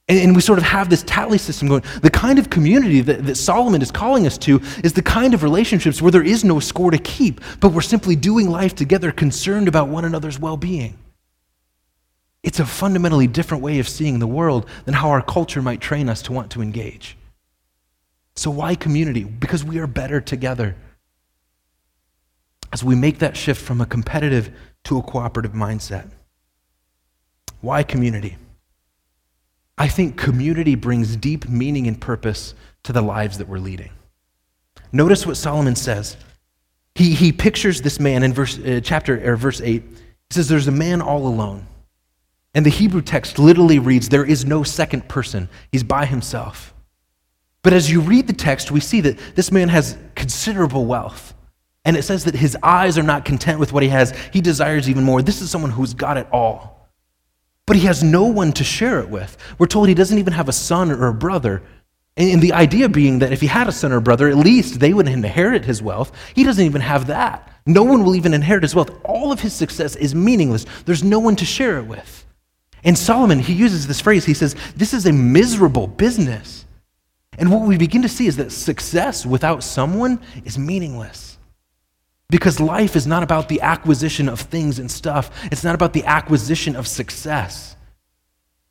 And, 0.08 0.36
we 0.36 0.42
sort 0.42 0.58
of 0.58 0.66
have 0.66 0.90
this 0.90 1.04
tally 1.04 1.38
system 1.38 1.68
going. 1.68 1.84
The 2.02 2.10
kind 2.10 2.40
of 2.40 2.50
community 2.50 3.02
that, 3.02 3.26
that 3.28 3.36
Solomon 3.36 3.80
is 3.84 3.92
calling 3.92 4.26
us 4.26 4.40
to 4.40 4.60
is 4.84 4.94
the 4.94 5.04
kind 5.04 5.36
of 5.36 5.44
relationships 5.44 6.02
where 6.02 6.12
there 6.12 6.24
is 6.24 6.44
no 6.44 6.60
score 6.60 6.90
to 6.90 6.98
keep, 6.98 7.42
but 7.60 7.70
we're 7.70 7.82
simply 7.82 8.16
doing 8.16 8.50
life 8.50 8.74
together, 8.74 9.12
concerned 9.12 9.68
about 9.68 9.88
one 9.88 10.06
another's 10.06 10.40
well 10.40 10.58
being. 10.58 10.98
It's 12.42 12.60
a 12.60 12.66
fundamentally 12.66 13.28
different 13.28 13.62
way 13.62 13.78
of 13.78 13.88
seeing 13.88 14.18
the 14.18 14.26
world 14.26 14.68
than 14.86 14.96
how 14.96 15.10
our 15.10 15.22
culture 15.22 15.62
might 15.62 15.80
train 15.80 16.10
us 16.10 16.24
to 16.24 16.34
want 16.34 16.50
to 16.52 16.62
engage. 16.64 17.16
So, 18.36 18.50
why 18.50 18.74
community? 18.74 19.26
Because 19.26 19.64
we 19.64 19.78
are 19.78 19.88
better 19.88 20.22
together. 20.22 20.76
As 22.72 22.84
we 22.84 22.96
make 22.96 23.20
that 23.20 23.38
shift 23.38 23.62
from 23.62 23.82
a 23.82 23.86
competitive 23.86 24.52
to 24.86 24.98
a 24.98 25.04
cooperative 25.04 25.54
mindset. 25.54 26.10
Why 27.62 27.84
community? 27.84 28.38
I 29.78 29.88
think 29.88 30.18
community 30.18 30.76
brings 30.76 31.16
deep 31.16 31.48
meaning 31.48 31.88
and 31.88 32.00
purpose 32.00 32.54
to 32.84 32.94
the 32.94 33.02
lives 33.02 33.38
that 33.38 33.48
we're 33.48 33.60
leading. 33.60 33.92
Notice 34.92 35.26
what 35.26 35.38
Solomon 35.38 35.76
says. 35.76 36.18
He, 36.96 37.14
he 37.14 37.32
pictures 37.32 37.82
this 37.82 38.00
man 38.00 38.24
in 38.24 38.34
verse, 38.34 38.60
uh, 38.60 38.82
chapter, 38.84 39.32
or 39.32 39.38
verse 39.38 39.62
8. 39.62 39.82
He 39.82 39.98
says, 40.32 40.48
There's 40.48 40.68
a 40.68 40.72
man 40.72 41.02
all 41.02 41.28
alone. 41.28 41.66
And 42.54 42.66
the 42.66 42.72
Hebrew 42.72 43.02
text 43.02 43.40
literally 43.40 43.80
reads, 43.80 44.10
There 44.10 44.26
is 44.26 44.44
no 44.44 44.64
second 44.64 45.08
person. 45.08 45.48
He's 45.72 45.84
by 45.84 46.06
himself. 46.06 46.74
But 47.62 47.74
as 47.74 47.92
you 47.92 48.02
read 48.02 48.28
the 48.28 48.34
text, 48.34 48.72
we 48.72 48.80
see 48.80 49.02
that 49.02 49.18
this 49.36 49.52
man 49.52 49.70
has 49.70 49.98
considerable 50.16 50.86
wealth. 50.86 51.34
And 51.86 51.96
it 51.96 52.04
says 52.04 52.26
that 52.26 52.36
his 52.36 52.58
eyes 52.62 52.98
are 52.98 53.04
not 53.04 53.26
content 53.26 53.60
with 53.60 53.72
what 53.72 53.84
he 53.84 53.90
has, 53.90 54.12
he 54.32 54.42
desires 54.42 54.90
even 54.90 55.04
more. 55.04 55.22
This 55.22 55.42
is 55.42 55.50
someone 55.50 55.72
who's 55.72 55.94
got 55.94 56.18
it 56.18 56.28
all 56.32 56.80
but 57.70 57.78
he 57.78 57.86
has 57.86 58.04
no 58.04 58.24
one 58.24 58.52
to 58.52 58.64
share 58.64 59.00
it 59.00 59.10
with. 59.12 59.38
We're 59.60 59.68
told 59.68 59.90
he 59.90 59.94
doesn't 59.94 60.18
even 60.18 60.34
have 60.34 60.50
a 60.50 60.52
son 60.52 60.90
or 60.90 61.06
a 61.06 61.14
brother. 61.14 61.62
And 62.18 62.42
the 62.42 62.54
idea 62.54 62.90
being 62.90 63.20
that 63.20 63.32
if 63.32 63.42
he 63.42 63.46
had 63.46 63.68
a 63.68 63.72
son 63.72 63.92
or 63.92 64.00
brother, 64.00 64.28
at 64.28 64.38
least 64.38 64.80
they 64.80 64.92
would 64.92 65.08
inherit 65.08 65.66
his 65.66 65.80
wealth. 65.80 66.12
He 66.34 66.44
doesn't 66.44 66.66
even 66.66 66.82
have 66.82 67.06
that. 67.06 67.48
No 67.68 67.84
one 67.84 68.04
will 68.04 68.16
even 68.16 68.34
inherit 68.34 68.64
his 68.64 68.74
wealth. 68.74 68.90
All 69.06 69.32
of 69.32 69.42
his 69.42 69.54
success 69.54 69.96
is 69.96 70.16
meaningless. 70.16 70.66
There's 70.86 71.04
no 71.04 71.20
one 71.20 71.36
to 71.36 71.46
share 71.46 71.78
it 71.78 71.86
with. 71.86 72.26
And 72.84 72.98
Solomon, 72.98 73.38
he 73.38 73.54
uses 73.54 73.86
this 73.86 74.02
phrase. 74.02 74.26
He 74.26 74.34
says, 74.34 74.56
This 74.76 74.92
is 74.96 75.06
a 75.06 75.14
miserable 75.14 75.86
business. 75.86 76.66
And 77.38 77.52
what 77.52 77.68
we 77.68 77.78
begin 77.78 78.02
to 78.02 78.10
see 78.10 78.26
is 78.26 78.38
that 78.38 78.52
success 78.52 79.28
without 79.28 79.64
someone 79.64 80.22
is 80.44 80.58
meaningless. 80.58 81.29
Because 82.30 82.60
life 82.60 82.96
is 82.96 83.08
not 83.08 83.24
about 83.24 83.50
the 83.50 83.62
acquisition 83.62 84.30
of 84.30 84.40
things 84.40 84.78
and 84.78 84.90
stuff, 84.90 85.32
it's 85.52 85.64
not 85.64 85.76
about 85.76 85.94
the 85.94 86.06
acquisition 86.06 86.76
of 86.76 86.88
success. 86.88 87.76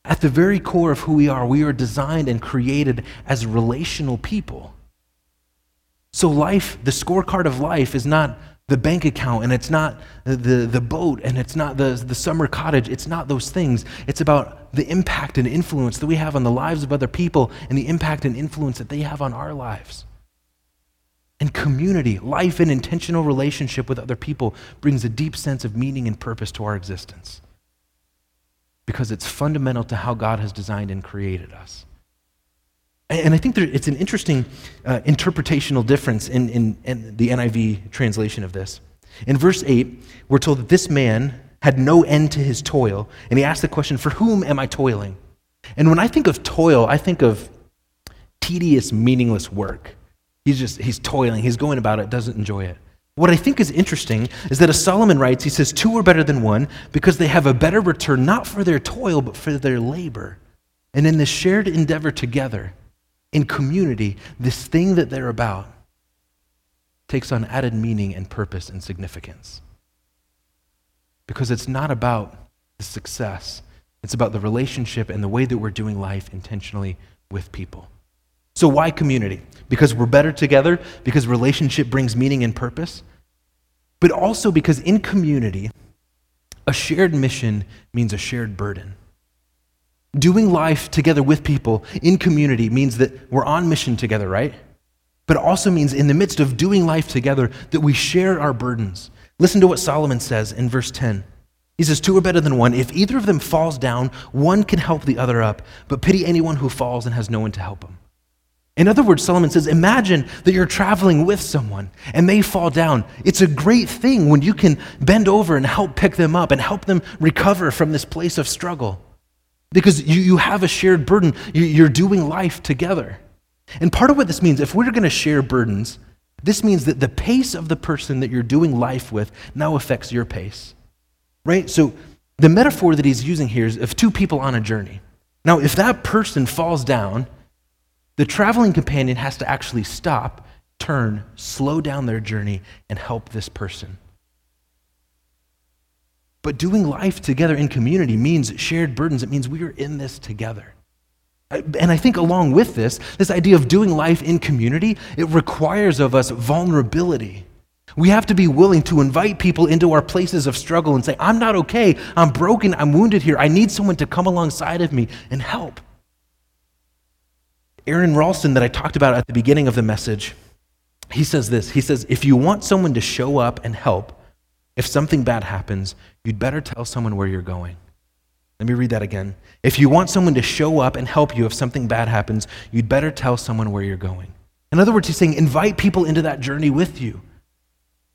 At 0.04 0.20
the 0.20 0.28
very 0.28 0.60
core 0.60 0.92
of 0.92 1.00
who 1.00 1.14
we 1.14 1.28
are, 1.28 1.46
we 1.46 1.62
are 1.64 1.72
designed 1.72 2.28
and 2.28 2.40
created 2.40 3.04
as 3.26 3.44
relational 3.44 4.16
people. 4.16 4.74
So, 6.12 6.30
life, 6.30 6.78
the 6.84 6.90
scorecard 6.90 7.46
of 7.46 7.60
life, 7.60 7.94
is 7.94 8.06
not 8.06 8.38
the 8.68 8.76
bank 8.76 9.04
account 9.04 9.44
and 9.44 9.52
it's 9.52 9.70
not 9.70 9.98
the, 10.24 10.36
the 10.36 10.80
boat 10.80 11.20
and 11.24 11.38
it's 11.38 11.56
not 11.56 11.78
the, 11.78 12.02
the 12.06 12.14
summer 12.14 12.46
cottage. 12.46 12.88
It's 12.88 13.06
not 13.06 13.26
those 13.26 13.50
things. 13.50 13.84
It's 14.06 14.20
about 14.20 14.72
the 14.72 14.88
impact 14.88 15.38
and 15.38 15.48
influence 15.48 15.98
that 15.98 16.06
we 16.06 16.16
have 16.16 16.36
on 16.36 16.44
the 16.44 16.50
lives 16.50 16.82
of 16.82 16.92
other 16.92 17.08
people 17.08 17.50
and 17.68 17.78
the 17.78 17.88
impact 17.88 18.24
and 18.24 18.36
influence 18.36 18.78
that 18.78 18.90
they 18.90 19.00
have 19.00 19.22
on 19.22 19.32
our 19.32 19.54
lives. 19.54 20.04
And 21.40 21.54
community, 21.54 22.18
life 22.18 22.58
and 22.58 22.70
intentional 22.70 23.22
relationship 23.22 23.88
with 23.88 23.98
other 23.98 24.16
people 24.16 24.54
brings 24.80 25.04
a 25.04 25.08
deep 25.08 25.36
sense 25.36 25.64
of 25.64 25.76
meaning 25.76 26.08
and 26.08 26.18
purpose 26.18 26.50
to 26.52 26.64
our 26.64 26.74
existence 26.74 27.40
because 28.86 29.12
it's 29.12 29.26
fundamental 29.26 29.84
to 29.84 29.94
how 29.94 30.14
God 30.14 30.40
has 30.40 30.50
designed 30.50 30.90
and 30.90 31.04
created 31.04 31.52
us. 31.52 31.84
And 33.10 33.34
I 33.34 33.36
think 33.36 33.54
there, 33.54 33.64
it's 33.64 33.86
an 33.86 33.96
interesting 33.96 34.46
uh, 34.84 35.00
interpretational 35.00 35.84
difference 35.84 36.28
in, 36.28 36.48
in, 36.48 36.78
in 36.84 37.16
the 37.16 37.28
NIV 37.28 37.90
translation 37.90 38.44
of 38.44 38.52
this. 38.52 38.80
In 39.26 39.36
verse 39.36 39.62
8, 39.66 40.02
we're 40.30 40.38
told 40.38 40.58
that 40.58 40.70
this 40.70 40.88
man 40.88 41.38
had 41.60 41.78
no 41.78 42.02
end 42.02 42.32
to 42.32 42.40
his 42.40 42.62
toil, 42.62 43.08
and 43.28 43.38
he 43.38 43.44
asked 43.44 43.60
the 43.60 43.68
question, 43.68 43.98
For 43.98 44.10
whom 44.10 44.42
am 44.42 44.58
I 44.58 44.66
toiling? 44.66 45.16
And 45.76 45.90
when 45.90 45.98
I 45.98 46.08
think 46.08 46.26
of 46.26 46.42
toil, 46.42 46.86
I 46.86 46.96
think 46.96 47.20
of 47.20 47.50
tedious, 48.40 48.90
meaningless 48.90 49.52
work. 49.52 49.96
He's 50.48 50.58
just, 50.58 50.78
he's 50.80 50.98
toiling, 50.98 51.42
he's 51.42 51.58
going 51.58 51.76
about 51.76 52.00
it, 52.00 52.08
doesn't 52.08 52.34
enjoy 52.34 52.64
it. 52.64 52.78
What 53.16 53.28
I 53.28 53.36
think 53.36 53.60
is 53.60 53.70
interesting 53.70 54.30
is 54.50 54.58
that 54.60 54.70
as 54.70 54.82
Solomon 54.82 55.18
writes, 55.18 55.44
he 55.44 55.50
says, 55.50 55.74
Two 55.74 55.98
are 55.98 56.02
better 56.02 56.24
than 56.24 56.40
one 56.40 56.68
because 56.90 57.18
they 57.18 57.26
have 57.26 57.44
a 57.44 57.52
better 57.52 57.82
return, 57.82 58.24
not 58.24 58.46
for 58.46 58.64
their 58.64 58.78
toil, 58.78 59.20
but 59.20 59.36
for 59.36 59.52
their 59.58 59.78
labor. 59.78 60.38
And 60.94 61.06
in 61.06 61.18
this 61.18 61.28
shared 61.28 61.68
endeavor 61.68 62.10
together, 62.10 62.72
in 63.30 63.44
community, 63.44 64.16
this 64.40 64.66
thing 64.66 64.94
that 64.94 65.10
they're 65.10 65.28
about 65.28 65.70
takes 67.08 67.30
on 67.30 67.44
added 67.44 67.74
meaning 67.74 68.14
and 68.14 68.30
purpose 68.30 68.70
and 68.70 68.82
significance. 68.82 69.60
Because 71.26 71.50
it's 71.50 71.68
not 71.68 71.90
about 71.90 72.34
the 72.78 72.84
success, 72.84 73.60
it's 74.02 74.14
about 74.14 74.32
the 74.32 74.40
relationship 74.40 75.10
and 75.10 75.22
the 75.22 75.28
way 75.28 75.44
that 75.44 75.58
we're 75.58 75.68
doing 75.68 76.00
life 76.00 76.32
intentionally 76.32 76.96
with 77.30 77.52
people. 77.52 77.90
So, 78.58 78.66
why 78.66 78.90
community? 78.90 79.40
Because 79.68 79.94
we're 79.94 80.06
better 80.06 80.32
together, 80.32 80.80
because 81.04 81.28
relationship 81.28 81.90
brings 81.90 82.16
meaning 82.16 82.42
and 82.42 82.56
purpose, 82.56 83.04
but 84.00 84.10
also 84.10 84.50
because 84.50 84.80
in 84.80 84.98
community, 84.98 85.70
a 86.66 86.72
shared 86.72 87.14
mission 87.14 87.62
means 87.94 88.12
a 88.12 88.18
shared 88.18 88.56
burden. 88.56 88.96
Doing 90.18 90.52
life 90.52 90.90
together 90.90 91.22
with 91.22 91.44
people 91.44 91.84
in 92.02 92.18
community 92.18 92.68
means 92.68 92.98
that 92.98 93.30
we're 93.30 93.44
on 93.44 93.68
mission 93.68 93.96
together, 93.96 94.28
right? 94.28 94.52
But 95.28 95.36
it 95.36 95.42
also 95.44 95.70
means 95.70 95.94
in 95.94 96.08
the 96.08 96.14
midst 96.14 96.40
of 96.40 96.56
doing 96.56 96.84
life 96.84 97.06
together 97.06 97.52
that 97.70 97.78
we 97.78 97.92
share 97.92 98.40
our 98.40 98.52
burdens. 98.52 99.12
Listen 99.38 99.60
to 99.60 99.68
what 99.68 99.78
Solomon 99.78 100.18
says 100.18 100.50
in 100.50 100.68
verse 100.68 100.90
10. 100.90 101.22
He 101.76 101.84
says, 101.84 102.00
Two 102.00 102.16
are 102.16 102.20
better 102.20 102.40
than 102.40 102.58
one. 102.58 102.74
If 102.74 102.92
either 102.92 103.18
of 103.18 103.26
them 103.26 103.38
falls 103.38 103.78
down, 103.78 104.08
one 104.32 104.64
can 104.64 104.80
help 104.80 105.04
the 105.04 105.16
other 105.16 105.40
up, 105.42 105.62
but 105.86 106.02
pity 106.02 106.26
anyone 106.26 106.56
who 106.56 106.68
falls 106.68 107.06
and 107.06 107.14
has 107.14 107.30
no 107.30 107.38
one 107.38 107.52
to 107.52 107.60
help 107.60 107.84
him. 107.84 107.98
In 108.78 108.86
other 108.86 109.02
words, 109.02 109.24
Solomon 109.24 109.50
says, 109.50 109.66
imagine 109.66 110.26
that 110.44 110.52
you're 110.52 110.64
traveling 110.64 111.26
with 111.26 111.40
someone 111.40 111.90
and 112.14 112.28
they 112.28 112.42
fall 112.42 112.70
down. 112.70 113.04
It's 113.24 113.40
a 113.40 113.48
great 113.48 113.88
thing 113.88 114.28
when 114.28 114.40
you 114.40 114.54
can 114.54 114.78
bend 115.00 115.26
over 115.26 115.56
and 115.56 115.66
help 115.66 115.96
pick 115.96 116.14
them 116.14 116.36
up 116.36 116.52
and 116.52 116.60
help 116.60 116.84
them 116.84 117.02
recover 117.18 117.72
from 117.72 117.90
this 117.90 118.04
place 118.04 118.38
of 118.38 118.46
struggle. 118.46 119.02
Because 119.72 120.00
you, 120.00 120.20
you 120.20 120.36
have 120.36 120.62
a 120.62 120.68
shared 120.68 121.06
burden, 121.06 121.34
you're 121.52 121.88
doing 121.88 122.28
life 122.28 122.62
together. 122.62 123.18
And 123.80 123.92
part 123.92 124.12
of 124.12 124.16
what 124.16 124.28
this 124.28 124.42
means, 124.42 124.60
if 124.60 124.76
we're 124.76 124.90
going 124.92 125.02
to 125.02 125.10
share 125.10 125.42
burdens, 125.42 125.98
this 126.44 126.62
means 126.62 126.84
that 126.84 127.00
the 127.00 127.08
pace 127.08 127.56
of 127.56 127.68
the 127.68 127.76
person 127.76 128.20
that 128.20 128.30
you're 128.30 128.44
doing 128.44 128.78
life 128.78 129.10
with 129.10 129.32
now 129.56 129.74
affects 129.74 130.12
your 130.12 130.24
pace. 130.24 130.76
Right? 131.44 131.68
So 131.68 131.92
the 132.36 132.48
metaphor 132.48 132.94
that 132.94 133.04
he's 133.04 133.24
using 133.24 133.48
here 133.48 133.66
is 133.66 133.76
of 133.76 133.96
two 133.96 134.12
people 134.12 134.38
on 134.38 134.54
a 134.54 134.60
journey. 134.60 135.00
Now, 135.44 135.58
if 135.58 135.74
that 135.74 136.04
person 136.04 136.46
falls 136.46 136.84
down, 136.84 137.26
the 138.18 138.26
traveling 138.26 138.72
companion 138.72 139.16
has 139.16 139.36
to 139.36 139.48
actually 139.48 139.84
stop, 139.84 140.44
turn, 140.80 141.24
slow 141.36 141.80
down 141.80 142.06
their 142.06 142.18
journey, 142.18 142.62
and 142.90 142.98
help 142.98 143.28
this 143.28 143.48
person. 143.48 143.96
But 146.42 146.58
doing 146.58 146.84
life 146.84 147.20
together 147.22 147.54
in 147.54 147.68
community 147.68 148.16
means 148.16 148.52
shared 148.56 148.96
burdens. 148.96 149.22
It 149.22 149.30
means 149.30 149.48
we 149.48 149.62
are 149.62 149.70
in 149.70 149.98
this 149.98 150.18
together. 150.18 150.74
And 151.52 151.92
I 151.92 151.96
think 151.96 152.16
along 152.16 152.52
with 152.52 152.74
this, 152.74 152.98
this 153.18 153.30
idea 153.30 153.54
of 153.54 153.68
doing 153.68 153.90
life 153.90 154.20
in 154.20 154.40
community, 154.40 154.98
it 155.16 155.28
requires 155.28 156.00
of 156.00 156.16
us 156.16 156.30
vulnerability. 156.30 157.46
We 157.96 158.08
have 158.08 158.26
to 158.26 158.34
be 158.34 158.48
willing 158.48 158.82
to 158.82 159.00
invite 159.00 159.38
people 159.38 159.66
into 159.66 159.92
our 159.92 160.02
places 160.02 160.48
of 160.48 160.56
struggle 160.56 160.96
and 160.96 161.04
say, 161.04 161.14
I'm 161.20 161.38
not 161.38 161.54
okay. 161.54 161.96
I'm 162.16 162.30
broken. 162.30 162.74
I'm 162.74 162.92
wounded 162.92 163.22
here. 163.22 163.38
I 163.38 163.46
need 163.46 163.70
someone 163.70 163.96
to 163.96 164.06
come 164.06 164.26
alongside 164.26 164.82
of 164.82 164.92
me 164.92 165.06
and 165.30 165.40
help. 165.40 165.80
Aron 167.88 168.14
Ralston, 168.14 168.54
that 168.54 168.62
I 168.62 168.68
talked 168.68 168.96
about 168.96 169.14
at 169.14 169.26
the 169.26 169.32
beginning 169.32 169.66
of 169.66 169.74
the 169.74 169.82
message, 169.82 170.34
he 171.10 171.24
says 171.24 171.48
this. 171.50 171.70
He 171.70 171.80
says, 171.80 172.06
if 172.08 172.24
you 172.24 172.36
want 172.36 172.62
someone 172.62 172.94
to 172.94 173.00
show 173.00 173.38
up 173.38 173.64
and 173.64 173.74
help, 173.74 174.12
if 174.76 174.86
something 174.86 175.24
bad 175.24 175.42
happens, 175.42 175.94
you'd 176.22 176.38
better 176.38 176.60
tell 176.60 176.84
someone 176.84 177.16
where 177.16 177.26
you're 177.26 177.42
going. 177.42 177.76
Let 178.60 178.68
me 178.68 178.74
read 178.74 178.90
that 178.90 179.02
again. 179.02 179.36
If 179.62 179.78
you 179.78 179.88
want 179.88 180.10
someone 180.10 180.34
to 180.34 180.42
show 180.42 180.80
up 180.80 180.96
and 180.96 181.08
help 181.08 181.36
you 181.36 181.46
if 181.46 181.54
something 181.54 181.88
bad 181.88 182.08
happens, 182.08 182.46
you'd 182.70 182.88
better 182.88 183.10
tell 183.10 183.36
someone 183.36 183.72
where 183.72 183.82
you're 183.82 183.96
going. 183.96 184.32
In 184.70 184.78
other 184.78 184.92
words, 184.92 185.08
he's 185.08 185.16
saying, 185.16 185.34
invite 185.34 185.78
people 185.78 186.04
into 186.04 186.22
that 186.22 186.40
journey 186.40 186.68
with 186.68 187.00
you. 187.00 187.20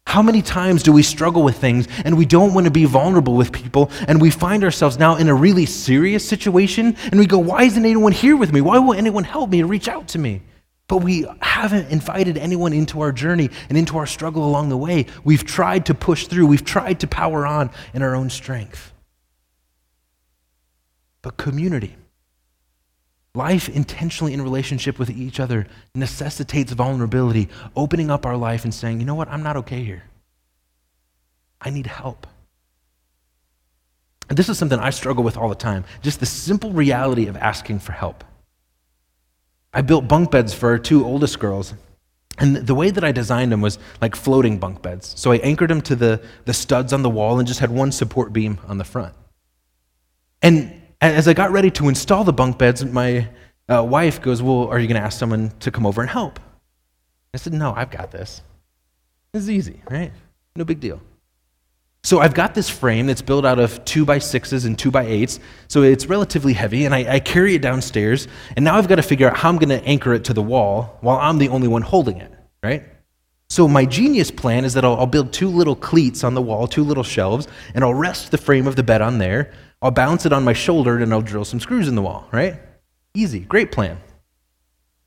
How 0.06 0.22
many 0.22 0.44
times 0.44 0.84
do 0.84 0.92
we 0.92 1.02
struggle 1.02 1.42
with 1.42 1.58
things 1.58 1.88
and 2.06 2.18
we 2.18 2.26
don't 2.26 2.54
want 2.54 2.66
to 2.66 2.72
be 2.72 2.86
vulnerable 2.86 3.36
with 3.36 3.52
people 3.52 3.90
and 4.08 4.22
we 4.22 4.30
find 4.30 4.64
ourselves 4.64 5.00
now 5.00 5.16
in 5.16 5.28
a 5.28 5.34
really 5.34 5.66
serious 5.66 6.28
situation 6.28 6.96
and 7.06 7.20
we 7.20 7.26
go, 7.26 7.40
Why 7.40 7.64
isn't 7.64 7.84
anyone 7.84 8.12
here 8.12 8.38
with 8.38 8.54
me? 8.54 8.62
Why 8.62 8.78
won't 8.78 9.00
anyone 9.00 9.24
help 9.24 9.50
me 9.50 9.62
to 9.62 9.66
reach 9.66 9.88
out 9.88 10.10
to 10.10 10.20
me? 10.20 10.42
But 10.88 10.98
we 10.98 11.26
haven't 11.42 11.90
invited 11.90 12.38
anyone 12.38 12.74
into 12.74 13.02
our 13.02 13.12
journey 13.12 13.50
and 13.70 13.78
into 13.78 13.98
our 13.98 14.06
struggle 14.06 14.46
along 14.46 14.70
the 14.70 14.78
way. 14.78 15.08
We've 15.24 15.44
tried 15.44 15.88
to 15.88 15.96
push 15.96 16.28
through, 16.28 16.46
we've 16.46 16.66
tried 16.66 17.00
to 17.00 17.08
power 17.08 17.48
on 17.48 17.72
in 17.94 18.04
our 18.04 18.16
own 18.16 18.30
strength. 18.30 18.94
But 21.24 21.38
community, 21.38 21.96
Life 23.36 23.68
intentionally 23.68 24.34
in 24.34 24.42
relationship 24.44 25.00
with 25.00 25.10
each 25.10 25.40
other 25.40 25.66
necessitates 25.96 26.72
vulnerability, 26.72 27.50
opening 27.76 28.12
up 28.12 28.26
our 28.26 28.38
life 28.38 28.64
and 28.64 28.74
saying, 28.74 29.00
you 29.00 29.06
know 29.06 29.16
what, 29.16 29.28
I'm 29.28 29.42
not 29.42 29.58
okay 29.58 29.84
here. 29.84 30.04
I 31.60 31.72
need 31.72 31.88
help. 31.88 32.28
And 34.30 34.38
this 34.38 34.50
is 34.50 34.58
something 34.58 34.78
I 34.78 34.92
struggle 34.92 35.24
with 35.24 35.38
all 35.38 35.50
the 35.50 35.56
time 35.56 35.84
just 36.02 36.20
the 36.20 36.26
simple 36.26 36.72
reality 36.72 37.28
of 37.28 37.36
asking 37.38 37.80
for 37.80 37.92
help. 37.92 38.24
I 39.74 39.82
built 39.82 40.08
bunk 40.08 40.30
beds 40.30 40.54
for 40.54 40.70
our 40.70 40.78
two 40.78 41.04
oldest 41.04 41.40
girls, 41.40 41.74
and 42.38 42.56
the 42.56 42.76
way 42.76 42.92
that 42.92 43.04
I 43.04 43.12
designed 43.12 43.52
them 43.52 43.62
was 43.62 43.80
like 44.02 44.16
floating 44.16 44.60
bunk 44.60 44.84
beds. 44.84 45.14
So 45.20 45.32
I 45.32 45.38
anchored 45.38 45.72
them 45.72 45.82
to 45.82 45.96
the, 45.96 46.22
the 46.46 46.54
studs 46.54 46.94
on 46.94 47.02
the 47.02 47.10
wall 47.10 47.40
and 47.40 47.48
just 47.48 47.60
had 47.60 47.72
one 47.72 47.92
support 47.92 48.32
beam 48.32 48.60
on 48.68 48.78
the 48.78 48.84
front. 48.84 49.16
And 50.42 50.83
as 51.12 51.28
I 51.28 51.34
got 51.34 51.52
ready 51.52 51.72
to 51.72 51.90
install 51.90 52.24
the 52.24 52.34
bunk 52.34 52.58
beds, 52.58 52.84
my 52.86 53.28
uh, 53.68 53.84
wife 53.84 54.22
goes, 54.22 54.42
Well, 54.42 54.68
are 54.68 54.80
you 54.80 54.88
going 54.88 55.00
to 55.00 55.06
ask 55.06 55.20
someone 55.20 55.52
to 55.60 55.72
come 55.72 55.86
over 55.86 56.02
and 56.02 56.10
help? 56.10 56.40
I 57.34 57.38
said, 57.38 57.54
No, 57.54 57.74
I've 57.76 57.92
got 57.92 58.12
this. 58.12 58.42
This 59.34 59.44
is 59.44 59.50
easy, 59.50 59.82
right? 59.90 60.12
No 60.56 60.64
big 60.64 60.80
deal. 60.80 61.02
So 62.06 62.20
I've 62.20 62.34
got 62.34 62.54
this 62.54 62.70
frame 62.70 63.08
that's 63.08 63.22
built 63.22 63.46
out 63.46 63.60
of 63.60 63.84
two 63.86 64.06
by 64.06 64.20
sixes 64.20 64.66
and 64.66 64.78
two 64.78 64.92
by 64.92 65.06
eights, 65.06 65.40
so 65.70 65.84
it's 65.84 66.06
relatively 66.06 66.52
heavy, 66.52 66.86
and 66.86 66.94
I, 66.94 67.16
I 67.16 67.20
carry 67.22 67.56
it 67.56 67.62
downstairs, 67.62 68.28
and 68.58 68.66
now 68.66 68.76
I've 68.76 68.90
got 68.90 68.96
to 68.96 69.02
figure 69.02 69.30
out 69.30 69.38
how 69.38 69.48
I'm 69.48 69.58
going 69.58 69.70
to 69.70 69.82
anchor 69.86 70.14
it 70.14 70.26
to 70.26 70.34
the 70.34 70.42
wall 70.42 70.98
while 71.00 71.18
I'm 71.18 71.38
the 71.38 71.48
only 71.48 71.70
one 71.70 71.82
holding 71.82 72.18
it, 72.18 72.32
right? 72.62 72.84
So 73.50 73.70
my 73.70 73.86
genius 73.86 74.32
plan 74.32 74.66
is 74.66 74.74
that 74.74 74.84
I'll, 74.84 74.98
I'll 74.98 75.08
build 75.08 75.32
two 75.32 75.48
little 75.48 75.78
cleats 75.78 76.26
on 76.26 76.34
the 76.34 76.42
wall, 76.42 76.68
two 76.68 76.84
little 76.84 77.04
shelves, 77.04 77.48
and 77.74 77.86
I'll 77.86 77.94
rest 77.94 78.32
the 78.32 78.38
frame 78.38 78.68
of 78.68 78.76
the 78.76 78.84
bed 78.84 79.02
on 79.02 79.18
there. 79.18 79.54
I'll 79.84 79.92
balance 79.92 80.26
it 80.26 80.34
on 80.34 80.44
my 80.44 80.54
shoulder, 80.54 80.98
and 80.98 81.14
I'll 81.14 81.22
drill 81.22 81.46
some 81.46 81.60
screws 81.60 81.88
in 81.88 81.94
the 81.94 82.02
wall, 82.02 82.28
right? 82.32 82.56
Easy, 83.14 83.42
great 83.42 83.72
plan. 83.72 84.00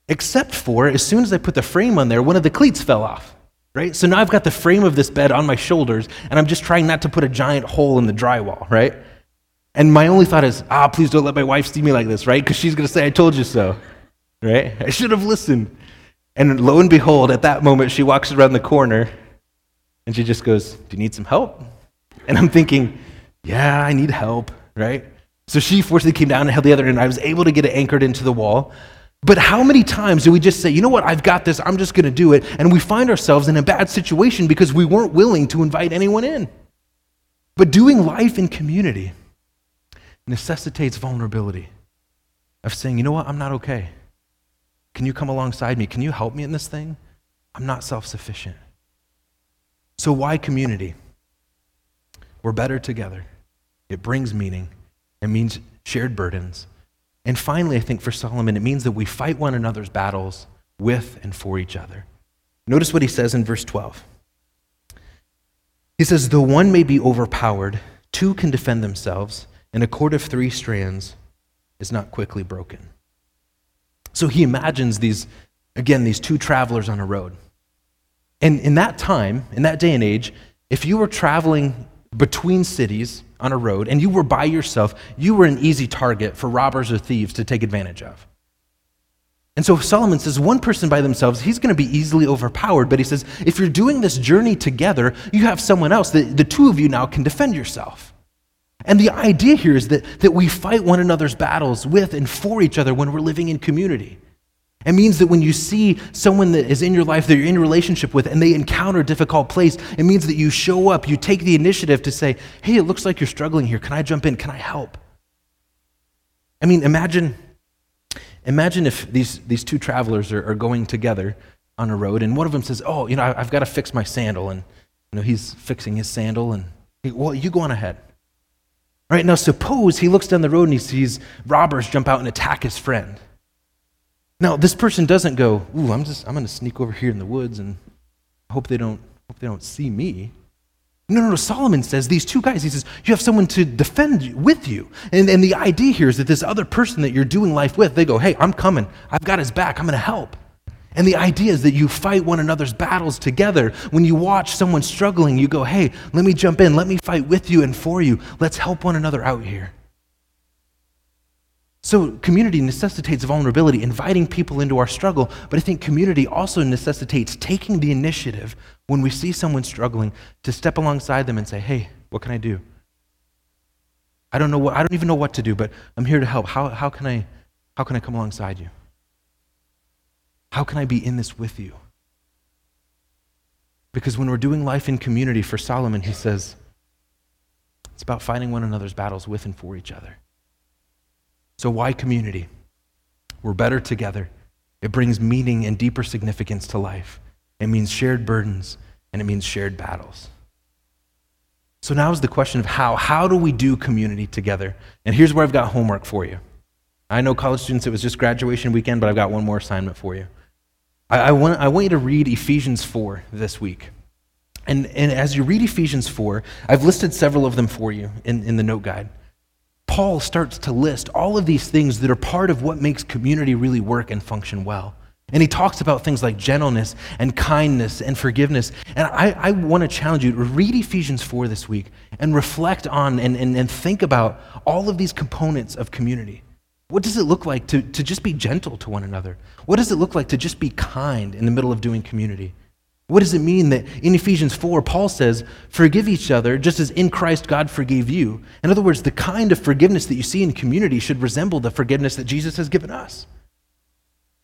Except 0.09 0.55
for 0.55 0.87
as 0.87 1.05
soon 1.05 1.25
as 1.25 1.33
I 1.33 1.39
put 1.39 1.57
the 1.57 1.63
frame 1.63 1.99
on 1.99 2.09
there, 2.09 2.23
one 2.23 2.37
of 2.37 2.45
the 2.45 2.51
cleats 2.51 2.81
fell 2.81 3.03
off 3.03 3.37
right? 3.77 3.95
So 3.95 4.07
now 4.07 4.19
I've 4.19 4.31
got 4.31 4.43
the 4.43 4.51
frame 4.51 4.85
of 4.85 4.97
this 4.97 5.11
bed 5.11 5.31
on 5.31 5.45
my 5.45 5.55
shoulders, 5.55 6.09
and 6.31 6.39
I'm 6.39 6.47
just 6.47 6.65
trying 6.65 6.87
not 6.87 7.03
to 7.03 7.11
put 7.11 7.23
a 7.23 7.29
giant 7.29 7.67
hole 7.67 7.99
in 7.99 8.07
the 8.07 8.13
drywall, 8.13 8.69
right? 8.71 8.95
And 9.75 9.93
my 9.93 10.07
only 10.07 10.25
thought 10.25 10.45
is, 10.45 10.65
ah, 10.71 10.89
please 10.89 11.11
don't 11.11 11.25
let 11.25 11.35
my 11.35 11.45
wife 11.45 11.67
see 11.67 11.83
me 11.83 11.93
like 11.93 12.09
this, 12.09 12.27
right? 12.27 12.43
Because 12.43 12.57
she's 12.57 12.75
going 12.75 12.87
to 12.87 12.93
say, 12.93 13.05
I 13.05 13.11
told 13.11 13.35
you 13.35 13.45
so, 13.45 13.77
right? 14.43 14.75
I 14.81 14.89
should 14.89 15.11
have 15.11 15.25
listened. 15.25 15.77
And 16.35 16.59
lo 16.59 16.81
and 16.81 16.89
behold, 16.89 17.31
at 17.31 17.43
that 17.43 17.63
moment, 17.63 17.93
she 17.93 18.03
walks 18.03 18.33
around 18.33 18.55
the 18.55 18.61
corner 18.61 19.11
and 20.07 20.17
she 20.17 20.25
just 20.25 20.43
goes, 20.43 20.73
Do 20.73 20.97
you 20.97 20.99
need 20.99 21.15
some 21.15 21.27
help? 21.27 21.63
And 22.27 22.39
I'm 22.39 22.49
thinking, 22.49 22.99
Yeah, 23.45 23.85
I 23.85 23.93
need 23.93 24.11
help, 24.11 24.51
right? 24.77 25.05
So 25.49 25.59
she 25.59 25.81
fortunately 25.81 26.19
came 26.19 26.29
down 26.29 26.43
and 26.43 26.51
held 26.51 26.65
the 26.65 26.73
other 26.73 26.87
end. 26.87 27.01
I 27.01 27.07
was 27.07 27.19
able 27.19 27.45
to 27.45 27.53
get 27.53 27.65
it 27.65 27.75
anchored 27.75 28.03
into 28.03 28.25
the 28.25 28.33
wall. 28.33 28.73
But 29.23 29.39
how 29.39 29.63
many 29.63 29.83
times 29.83 30.25
do 30.25 30.31
we 30.31 30.39
just 30.39 30.61
say, 30.61 30.71
you 30.71 30.83
know 30.83 30.89
what, 30.89 31.05
I've 31.05 31.23
got 31.23 31.45
this, 31.45 31.61
I'm 31.65 31.79
just 31.79 31.95
going 31.95 32.05
to 32.05 32.11
do 32.11 32.33
it, 32.33 32.45
and 32.61 32.71
we 32.71 32.79
find 32.79 33.11
ourselves 33.11 33.49
in 33.49 33.57
a 33.57 33.63
bad 33.63 33.89
situation 33.89 34.47
because 34.47 34.73
we 34.73 34.85
weren't 34.85 35.13
willing 35.15 35.49
to 35.49 35.63
invite 35.63 35.93
anyone 35.93 36.23
in? 36.23 36.49
But 37.57 37.71
doing 37.71 38.05
life 38.05 38.39
in 38.39 38.49
community 38.49 39.13
necessitates 40.27 40.97
vulnerability 40.97 41.71
of 42.63 42.75
saying, 42.75 42.99
you 42.99 43.05
know 43.05 43.13
what, 43.13 43.27
I'm 43.27 43.39
not 43.39 43.53
okay. 43.53 43.89
Can 44.95 45.07
you 45.07 45.13
come 45.13 45.29
alongside 45.29 45.79
me? 45.79 45.87
Can 45.87 46.03
you 46.03 46.13
help 46.13 46.35
me 46.35 46.43
in 46.43 46.53
this 46.53 46.69
thing? 46.69 46.97
I'm 47.55 47.67
not 47.67 47.85
self 47.85 48.07
sufficient. 48.07 48.57
So, 49.99 50.13
why 50.13 50.37
community? 50.37 50.95
We're 52.43 52.53
better 52.53 52.79
together. 52.79 53.25
It 53.89 54.03
brings 54.03 54.35
meaning, 54.35 54.69
it 55.23 55.29
means 55.29 55.61
shared 55.85 56.17
burdens. 56.17 56.67
And 57.25 57.39
finally, 57.39 57.77
I 57.77 57.81
think 57.81 58.01
for 58.01 58.13
Solomon, 58.13 58.57
it 58.57 58.63
means 58.63 58.85
that 58.85 58.93
we 58.93 59.05
fight 59.05 59.39
one 59.39 59.55
another's 59.55 59.89
battles 59.89 60.47
with 60.79 61.19
and 61.23 61.35
for 61.35 61.59
each 61.59 61.77
other. 61.77 62.05
Notice 62.69 62.93
what 62.93 63.03
he 63.03 63.09
says 63.09 63.35
in 63.35 63.45
verse 63.45 63.65
12. 63.65 64.05
He 65.99 66.05
says, 66.05 66.29
Though 66.29 66.43
one 66.43 66.73
may 66.73 66.83
be 66.83 67.01
overpowered, 67.01 67.81
two 68.13 68.35
can 68.35 68.51
defend 68.51 68.83
themselves, 68.85 69.47
and 69.73 69.83
a 69.83 69.87
cord 69.87 70.15
of 70.15 70.23
three 70.23 70.51
strands 70.51 71.17
is 71.81 71.93
not 71.93 72.11
quickly 72.11 72.43
broken. 72.43 72.79
So 74.13 74.29
he 74.29 74.43
imagines 74.43 74.99
these, 74.99 75.27
again, 75.75 76.05
these 76.05 76.21
two 76.21 76.39
travelers 76.39 76.89
on 76.89 77.01
a 77.01 77.07
road. 77.07 77.37
And 78.41 78.61
in 78.61 78.75
that 78.77 78.99
time, 78.99 79.47
in 79.53 79.63
that 79.63 79.79
day 79.79 79.95
and 79.95 80.05
age, 80.05 80.33
if 80.71 80.85
you 80.85 80.99
were 80.99 81.07
traveling 81.07 81.87
between 82.17 82.65
cities, 82.65 83.23
on 83.41 83.53
a 83.53 83.57
road 83.57 83.89
and 83.89 84.01
you 84.01 84.11
were 84.11 84.23
by 84.23 84.45
yourself, 84.45 84.95
you 85.17 85.35
were 85.35 85.45
an 85.45 85.59
easy 85.59 85.87
target 85.87 86.37
for 86.37 86.49
robbers 86.49 86.91
or 86.91 86.99
thieves 86.99 87.35
to 87.35 87.45
take 87.45 87.63
advantage 87.63 88.03
of. 88.03 88.27
And 89.57 89.65
so 89.65 89.77
Solomon 89.79 90.19
says 90.19 90.39
one 90.39 90.59
person 90.59 90.91
by 90.91 91.01
themselves, 91.01 91.41
he's 91.41 91.59
going 91.59 91.75
to 91.75 91.83
be 91.83 91.97
easily 91.97 92.27
overpowered. 92.27 92.91
But 92.91 92.99
he 92.99 93.05
says, 93.05 93.25
if 93.47 93.59
you're 93.59 93.71
doing 93.71 94.03
this 94.03 94.19
journey 94.19 94.55
together, 94.55 95.15
you 95.33 95.45
have 95.47 95.61
someone 95.61 95.93
else. 95.93 96.11
The, 96.11 96.23
the 96.23 96.45
two 96.45 96.69
of 96.69 96.79
you 96.79 96.91
now 96.91 97.07
can 97.07 97.23
defend 97.23 97.55
yourself. 97.55 98.13
And 98.85 99.01
the 99.01 99.11
idea 99.11 99.57
here 99.57 99.75
is 99.75 99.89
that, 99.89 100.05
that 100.21 100.33
we 100.33 100.47
fight 100.47 100.85
one 100.85 101.01
another's 101.01 101.35
battles 101.35 101.87
with 101.87 102.13
and 102.13 102.29
for 102.29 102.61
each 102.61 102.77
other 102.77 102.93
when 102.93 103.13
we're 103.13 103.21
living 103.21 103.49
in 103.49 103.59
community. 103.59 104.19
It 104.87 104.93
means 104.93 105.19
that 105.19 105.27
when 105.27 105.43
you 105.43 105.53
see 105.53 105.99
someone 106.13 106.53
that 106.53 106.71
is 106.71 106.81
in 106.81 106.95
your 106.95 107.03
life 107.03 107.27
that 107.27 107.37
you're 107.37 107.47
in 107.47 107.57
a 107.57 107.61
relationship 107.61 108.15
with 108.15 108.27
and 108.27 108.41
they 108.41 108.55
encounter 108.55 109.01
a 109.01 109.05
difficult 109.05 109.49
place, 109.49 109.77
it 109.99 110.05
means 110.05 110.29
that 110.29 110.37
you 110.37 110.49
show 110.49 110.91
up, 110.91 111.09
you 111.09 111.17
take 111.17 111.41
the 111.41 111.57
initiative 111.57 112.03
to 112.03 112.13
say, 112.13 112.37
hey, 112.63 112.77
it 112.77 112.85
looks 112.85 113.05
like 113.05 113.19
you're 113.19 113.27
struggling 113.27 113.67
here. 113.67 113.81
Can 113.81 113.95
I 113.95 114.03
jump 114.03 114.25
in? 114.27 114.37
Can 114.37 114.53
I 114.53 114.57
help? 114.57 114.97
I 116.63 116.67
mean, 116.67 116.85
imagine, 116.85 117.35
imagine 118.45 118.87
if 118.87 119.11
these, 119.11 119.41
these 119.41 119.65
two 119.65 119.79
travelers 119.79 120.33
are, 120.33 120.49
are 120.49 120.55
going 120.55 120.87
together 120.87 121.37
on 121.77 121.91
a 121.91 121.97
road 121.97 122.23
and 122.23 122.37
one 122.37 122.47
of 122.47 122.53
them 122.53 122.63
says, 122.63 122.81
oh, 122.87 123.09
you 123.09 123.17
know, 123.17 123.25
I, 123.25 123.35
have 123.35 123.51
got 123.51 123.59
to 123.59 123.67
fix 123.67 123.93
my 123.93 124.05
sandal. 124.05 124.51
And, 124.51 124.63
you 125.11 125.17
know, 125.17 125.23
he's 125.23 125.53
fixing 125.55 125.97
his 125.97 126.09
sandal 126.09 126.53
and, 126.53 126.65
well, 127.05 127.35
you 127.35 127.51
go 127.51 127.61
on 127.61 127.73
ahead. 127.73 127.97
Right 129.11 129.27
now, 129.27 129.35
suppose 129.35 129.99
he 129.99 130.09
looks 130.09 130.29
down 130.29 130.43
the 130.43 130.51
road 130.51 130.65
and 130.65 130.73
he 130.73 130.79
sees 130.79 131.19
robbers 131.45 131.89
jump 131.89 132.07
out 132.07 132.21
and 132.21 132.29
attack 132.29 132.63
his 132.63 132.79
friend. 132.79 133.19
Now, 134.39 134.57
this 134.57 134.75
person 134.75 135.07
doesn't 135.07 135.37
go, 135.37 135.67
"Ooh, 135.77 135.93
I'm 135.93 136.05
just 136.05 136.27
I'm 136.27 136.35
going 136.35 136.45
to 136.45 136.53
sneak 136.53 136.81
over 136.81 136.93
here 136.93 137.11
in 137.11 137.19
the 137.19 137.27
woods 137.27 137.59
and 137.59 137.77
hope 138.51 138.67
they 138.67 138.77
don't 138.77 139.01
hope 139.29 139.39
they 139.39 139.47
don't 139.47 139.63
see 139.63 139.91
me." 139.91 140.33
No, 141.09 141.21
no, 141.21 141.31
no. 141.31 141.37
Solomon 141.37 141.85
says 141.85 142.09
these 142.09 142.25
two 142.25 142.43
guys, 142.43 142.65
he 142.65 142.69
says, 142.69 142.85
you 143.05 143.13
have 143.13 143.21
someone 143.21 143.47
to 143.49 143.65
defend 143.65 144.35
with 144.35 144.67
you. 144.67 144.91
And, 145.13 145.31
and 145.31 145.43
the 145.43 145.55
idea 145.55 145.93
here 145.93 146.09
is 146.09 146.17
that 146.17 146.27
this 146.27 146.43
other 146.43 146.65
person 146.65 147.03
that 147.03 147.13
you're 147.13 147.25
doing 147.25 147.55
life 147.55 147.79
with, 147.79 147.95
they 147.95 148.05
go, 148.05 148.19
hey, 148.19 148.35
I'm 148.41 148.53
coming. 148.53 148.89
I've 149.09 149.23
got 149.23 149.39
his 149.39 149.53
back. 149.53 149.79
I'm 149.79 149.87
going 149.87 149.93
to 149.93 149.99
help. 149.99 150.37
And 150.97 151.07
the 151.07 151.15
idea 151.15 151.53
is 151.53 151.63
that 151.63 151.75
you 151.75 151.87
fight 151.87 152.25
one 152.25 152.41
another's 152.41 152.73
battles 152.73 153.21
together. 153.21 153.71
When 153.93 154.05
you 154.05 154.17
watch 154.17 154.57
someone 154.57 154.83
struggling, 154.83 155.39
you 155.39 155.47
go, 155.47 155.63
hey, 155.63 155.93
let 156.13 156.25
me 156.25 156.35
jump 156.35 156.61
in. 156.61 156.75
Let 156.75 156.89
me 156.89 156.97
fight 156.97 157.29
with 157.29 157.51
you 157.51 157.63
and 157.63 157.77
for 157.77 158.03
you. 158.03 158.19
Let's 158.41 158.57
help 158.57 158.83
one 158.83 158.97
another 158.97 159.23
out 159.23 159.45
here. 159.45 159.73
So, 161.87 162.19
community 162.19 162.61
necessitates 162.61 163.23
vulnerability, 163.23 163.81
inviting 163.81 164.27
people 164.27 164.61
into 164.61 164.77
our 164.79 164.89
struggle, 164.89 165.31
but 165.49 165.57
I 165.57 165.61
think 165.61 165.81
community 165.81 166.27
also 166.27 166.65
necessitates 166.65 167.37
taking 167.37 167.79
the 167.79 167.93
initiative 167.93 168.57
when 168.89 169.03
we 169.03 169.11
see 169.11 169.31
someone 169.31 169.63
struggling 169.63 170.11
to 170.43 170.51
step 170.51 170.79
alongside 170.79 171.29
them 171.29 171.39
and 171.39 171.47
say, 171.47 171.61
Hey, 171.61 171.91
what 172.11 172.23
can 172.23 172.33
I 172.33 172.39
do? 172.39 172.61
I 174.33 174.41
don't 174.41 174.51
know 174.51 174.59
what, 174.59 174.75
I 174.75 174.81
don't 174.81 174.95
even 174.95 175.07
know 175.07 175.15
what 175.15 175.35
to 175.35 175.43
do, 175.43 175.55
but 175.55 175.71
I'm 175.97 176.05
here 176.05 176.19
to 176.19 176.27
help. 176.27 176.49
How, 176.49 176.71
how, 176.71 176.91
can 176.91 177.07
I, 177.07 177.25
how 177.77 177.85
can 177.85 177.95
I 177.95 178.01
come 178.01 178.17
alongside 178.17 178.59
you? 178.59 178.69
How 180.51 180.65
can 180.65 180.79
I 180.79 180.87
be 180.87 181.07
in 181.07 181.17
this 181.17 181.39
with 181.39 181.61
you? 181.61 181.73
Because 183.93 184.19
when 184.19 184.29
we're 184.29 184.39
doing 184.39 184.65
life 184.65 184.89
in 184.89 184.99
community 184.99 185.41
for 185.41 185.57
Solomon, 185.57 186.01
he 186.01 186.13
says, 186.13 186.57
it's 187.95 188.03
about 188.03 188.23
fighting 188.23 188.51
one 188.51 188.65
another's 188.65 188.93
battles 188.93 189.29
with 189.29 189.45
and 189.45 189.55
for 189.55 189.77
each 189.77 189.93
other. 189.93 190.17
So, 191.59 191.71
why 191.71 191.93
community? 191.93 192.49
We're 193.43 193.55
better 193.55 193.81
together. 193.81 194.29
It 194.83 194.93
brings 194.93 195.21
meaning 195.21 195.65
and 195.67 195.79
deeper 195.79 196.03
significance 196.03 196.67
to 196.69 196.79
life. 196.79 197.21
It 197.61 197.69
means 197.69 197.91
shared 197.91 198.27
burdens 198.27 198.77
and 199.13 199.23
it 199.23 199.25
means 199.25 199.45
shared 199.45 199.77
battles. 199.77 200.29
So, 201.83 201.95
now 201.95 202.13
is 202.13 202.21
the 202.21 202.29
question 202.29 202.61
of 202.61 202.67
how. 202.67 202.97
How 202.97 203.27
do 203.29 203.37
we 203.37 203.53
do 203.53 203.77
community 203.77 204.27
together? 204.27 204.77
And 205.05 205.15
here's 205.15 205.33
where 205.33 205.45
I've 205.45 205.53
got 205.53 205.73
homework 205.73 206.05
for 206.05 206.25
you. 206.25 206.41
I 207.09 207.21
know 207.21 207.35
college 207.35 207.61
students, 207.61 207.87
it 207.87 207.91
was 207.91 208.03
just 208.03 208.19
graduation 208.19 208.73
weekend, 208.73 209.01
but 209.01 209.09
I've 209.09 209.15
got 209.15 209.31
one 209.31 209.45
more 209.45 209.59
assignment 209.59 209.97
for 209.97 210.15
you. 210.15 210.27
I, 211.09 211.19
I, 211.21 211.33
want, 211.33 211.61
I 211.61 211.69
want 211.69 211.85
you 211.85 211.91
to 211.91 211.99
read 211.99 212.27
Ephesians 212.27 212.85
4 212.85 213.23
this 213.33 213.61
week. 213.61 213.91
And, 214.67 214.87
and 214.87 215.13
as 215.13 215.37
you 215.37 215.45
read 215.45 215.63
Ephesians 215.63 216.09
4, 216.09 216.43
I've 216.69 216.83
listed 216.83 217.15
several 217.15 217.47
of 217.47 217.55
them 217.55 217.69
for 217.69 217.93
you 217.93 218.11
in, 218.25 218.43
in 218.43 218.57
the 218.57 218.65
note 218.65 218.83
guide. 218.83 219.09
Paul 219.97 220.21
starts 220.21 220.59
to 220.59 220.73
list 220.73 221.09
all 221.15 221.39
of 221.39 221.47
these 221.47 221.71
things 221.71 222.01
that 222.01 222.11
are 222.11 222.17
part 222.17 222.51
of 222.51 222.61
what 222.61 222.83
makes 222.83 223.03
community 223.03 223.55
really 223.55 223.81
work 223.81 224.11
and 224.11 224.23
function 224.23 224.63
well. 224.63 224.95
And 225.33 225.41
he 225.41 225.49
talks 225.49 225.81
about 225.81 226.05
things 226.05 226.23
like 226.23 226.37
gentleness 226.37 226.95
and 227.19 227.35
kindness 227.35 228.03
and 228.03 228.19
forgiveness. 228.19 228.73
And 228.95 229.09
I, 229.09 229.31
I 229.31 229.51
want 229.53 229.81
to 229.85 229.89
challenge 229.89 230.23
you 230.23 230.33
to 230.33 230.37
read 230.37 230.75
Ephesians 230.75 231.23
4 231.23 231.49
this 231.49 231.67
week 231.67 231.87
and 232.19 232.35
reflect 232.35 232.87
on 232.87 233.19
and, 233.19 233.39
and, 233.39 233.57
and 233.57 233.71
think 233.71 234.03
about 234.03 234.39
all 234.67 234.91
of 234.91 234.99
these 234.99 235.15
components 235.15 235.77
of 235.77 235.91
community. 235.91 236.43
What 236.89 237.03
does 237.03 237.17
it 237.17 237.23
look 237.23 237.47
like 237.47 237.67
to, 237.69 237.81
to 237.81 238.03
just 238.03 238.23
be 238.23 238.35
gentle 238.35 238.77
to 238.77 238.91
one 238.91 239.03
another? 239.03 239.39
What 239.65 239.77
does 239.77 239.91
it 239.91 239.97
look 239.97 240.15
like 240.15 240.29
to 240.29 240.37
just 240.37 240.61
be 240.61 240.69
kind 240.69 241.35
in 241.35 241.47
the 241.47 241.51
middle 241.51 241.73
of 241.73 241.81
doing 241.81 242.03
community? 242.03 242.53
What 243.09 243.21
does 243.21 243.35
it 243.35 243.41
mean 243.41 243.71
that 243.71 243.87
in 244.03 244.17
Ephesians 244.17 244.55
4, 244.55 244.83
Paul 244.83 245.09
says, 245.09 245.45
forgive 245.69 246.09
each 246.09 246.31
other 246.31 246.59
just 246.59 246.81
as 246.81 246.91
in 246.91 247.09
Christ 247.09 247.47
God 247.47 247.71
forgave 247.71 248.11
you? 248.11 248.43
In 248.65 248.71
other 248.71 248.83
words, 248.83 249.03
the 249.03 249.13
kind 249.13 249.53
of 249.53 249.61
forgiveness 249.61 250.07
that 250.07 250.17
you 250.17 250.25
see 250.25 250.43
in 250.43 250.53
community 250.53 250.99
should 250.99 251.23
resemble 251.23 251.61
the 251.61 251.71
forgiveness 251.71 252.17
that 252.17 252.25
Jesus 252.25 252.57
has 252.57 252.69
given 252.69 252.91
us. 252.91 253.27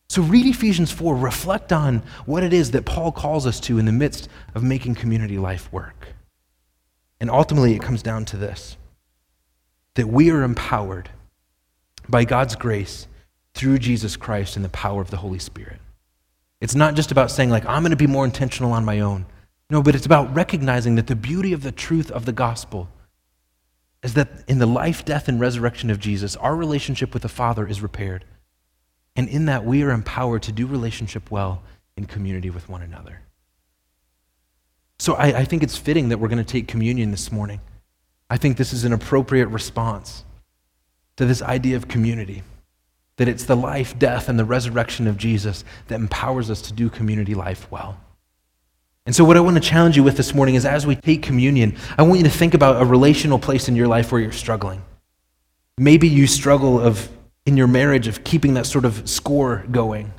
So 0.07 0.21
read 0.21 0.45
Ephesians 0.45 0.91
4, 0.91 1.15
reflect 1.15 1.73
on 1.73 2.03
what 2.25 2.43
it 2.43 2.53
is 2.53 2.71
that 2.71 2.85
Paul 2.85 3.11
calls 3.11 3.45
us 3.45 3.59
to 3.61 3.79
in 3.79 3.85
the 3.85 3.91
midst 3.91 4.29
of 4.55 4.63
making 4.63 4.95
community 4.95 5.37
life 5.37 5.71
work. 5.73 6.07
And 7.19 7.29
ultimately, 7.29 7.73
it 7.73 7.81
comes 7.81 8.03
down 8.03 8.25
to 8.25 8.37
this 8.37 8.77
that 9.95 10.07
we 10.07 10.31
are 10.31 10.43
empowered 10.43 11.09
by 12.09 12.25
God's 12.25 12.55
grace 12.55 13.07
through 13.53 13.79
Jesus 13.79 14.15
Christ 14.15 14.55
and 14.55 14.65
the 14.65 14.69
power 14.69 15.01
of 15.01 15.11
the 15.11 15.17
Holy 15.17 15.39
Spirit. 15.39 15.79
It's 16.63 16.75
not 16.75 16.95
just 16.95 17.11
about 17.11 17.29
saying, 17.29 17.49
like, 17.49 17.65
I'm 17.65 17.81
going 17.81 17.89
to 17.91 17.97
be 17.97 18.07
more 18.07 18.23
intentional 18.23 18.71
on 18.71 18.85
my 18.85 19.01
own. 19.01 19.25
No, 19.69 19.83
but 19.83 19.95
it's 19.95 20.05
about 20.05 20.33
recognizing 20.33 20.95
that 20.95 21.07
the 21.07 21.15
beauty 21.15 21.51
of 21.51 21.61
the 21.61 21.73
truth 21.73 22.09
of 22.09 22.23
the 22.23 22.31
gospel 22.31 22.87
is 24.01 24.13
that 24.13 24.29
in 24.47 24.59
the 24.59 24.65
life, 24.65 25.03
death, 25.03 25.27
and 25.27 25.41
resurrection 25.41 25.89
of 25.89 25.99
Jesus, 25.99 26.37
our 26.37 26.55
relationship 26.55 27.13
with 27.13 27.21
the 27.21 27.27
Father 27.27 27.67
is 27.67 27.81
repaired. 27.81 28.23
And 29.13 29.27
in 29.27 29.45
that, 29.47 29.65
we 29.65 29.83
are 29.83 29.91
empowered 29.91 30.43
to 30.43 30.53
do 30.53 30.65
relationship 30.65 31.29
well 31.29 31.61
in 31.97 32.05
community 32.05 32.49
with 32.49 32.69
one 32.69 32.81
another. 32.81 33.23
So 34.99 35.15
I, 35.15 35.39
I 35.39 35.43
think 35.43 35.63
it's 35.63 35.77
fitting 35.77 36.07
that 36.09 36.17
we're 36.17 36.29
going 36.29 36.37
to 36.37 36.49
take 36.49 36.69
communion 36.69 37.11
this 37.11 37.29
morning. 37.29 37.59
I 38.29 38.37
think 38.37 38.55
this 38.55 38.71
is 38.71 38.85
an 38.85 38.93
appropriate 38.93 39.47
response 39.47 40.23
to 41.17 41.25
this 41.25 41.41
idea 41.41 41.75
of 41.75 41.89
community 41.89 42.41
that 43.17 43.27
it's 43.27 43.45
the 43.45 43.55
life, 43.55 43.97
death, 43.97 44.29
and 44.29 44.39
the 44.39 44.45
resurrection 44.45 45.07
of 45.07 45.17
Jesus 45.17 45.63
that 45.87 45.99
empowers 45.99 46.49
us 46.49 46.61
to 46.63 46.73
do 46.73 46.89
community 46.89 47.35
life 47.35 47.69
well. 47.71 47.97
And 49.05 49.15
so, 49.15 49.25
what 49.25 49.35
I 49.35 49.41
want 49.41 49.55
to 49.55 49.61
challenge 49.61 49.97
you 49.97 50.03
with 50.03 50.15
this 50.15 50.33
morning 50.33 50.55
is 50.55 50.65
as 50.65 50.87
we 50.87 50.95
take 50.95 51.21
communion, 51.21 51.75
I 51.97 52.03
want 52.03 52.19
you 52.19 52.23
to 52.23 52.29
think 52.29 52.53
about 52.53 52.81
a 52.81 52.85
relational 52.85 53.37
place 53.37 53.67
in 53.67 53.75
your 53.75 53.87
life 53.87 54.11
where 54.11 54.21
you're 54.21 54.31
struggling. 54.31 54.81
Maybe 55.77 56.07
you 56.07 56.25
struggle 56.25 56.79
of 56.79 57.09
in 57.45 57.57
your 57.57 57.67
marriage 57.67 58.07
of 58.07 58.23
keeping 58.23 58.53
that 58.53 58.65
sort 58.65 58.85
of 58.85 59.07
score 59.09 59.65
going. 59.69 60.13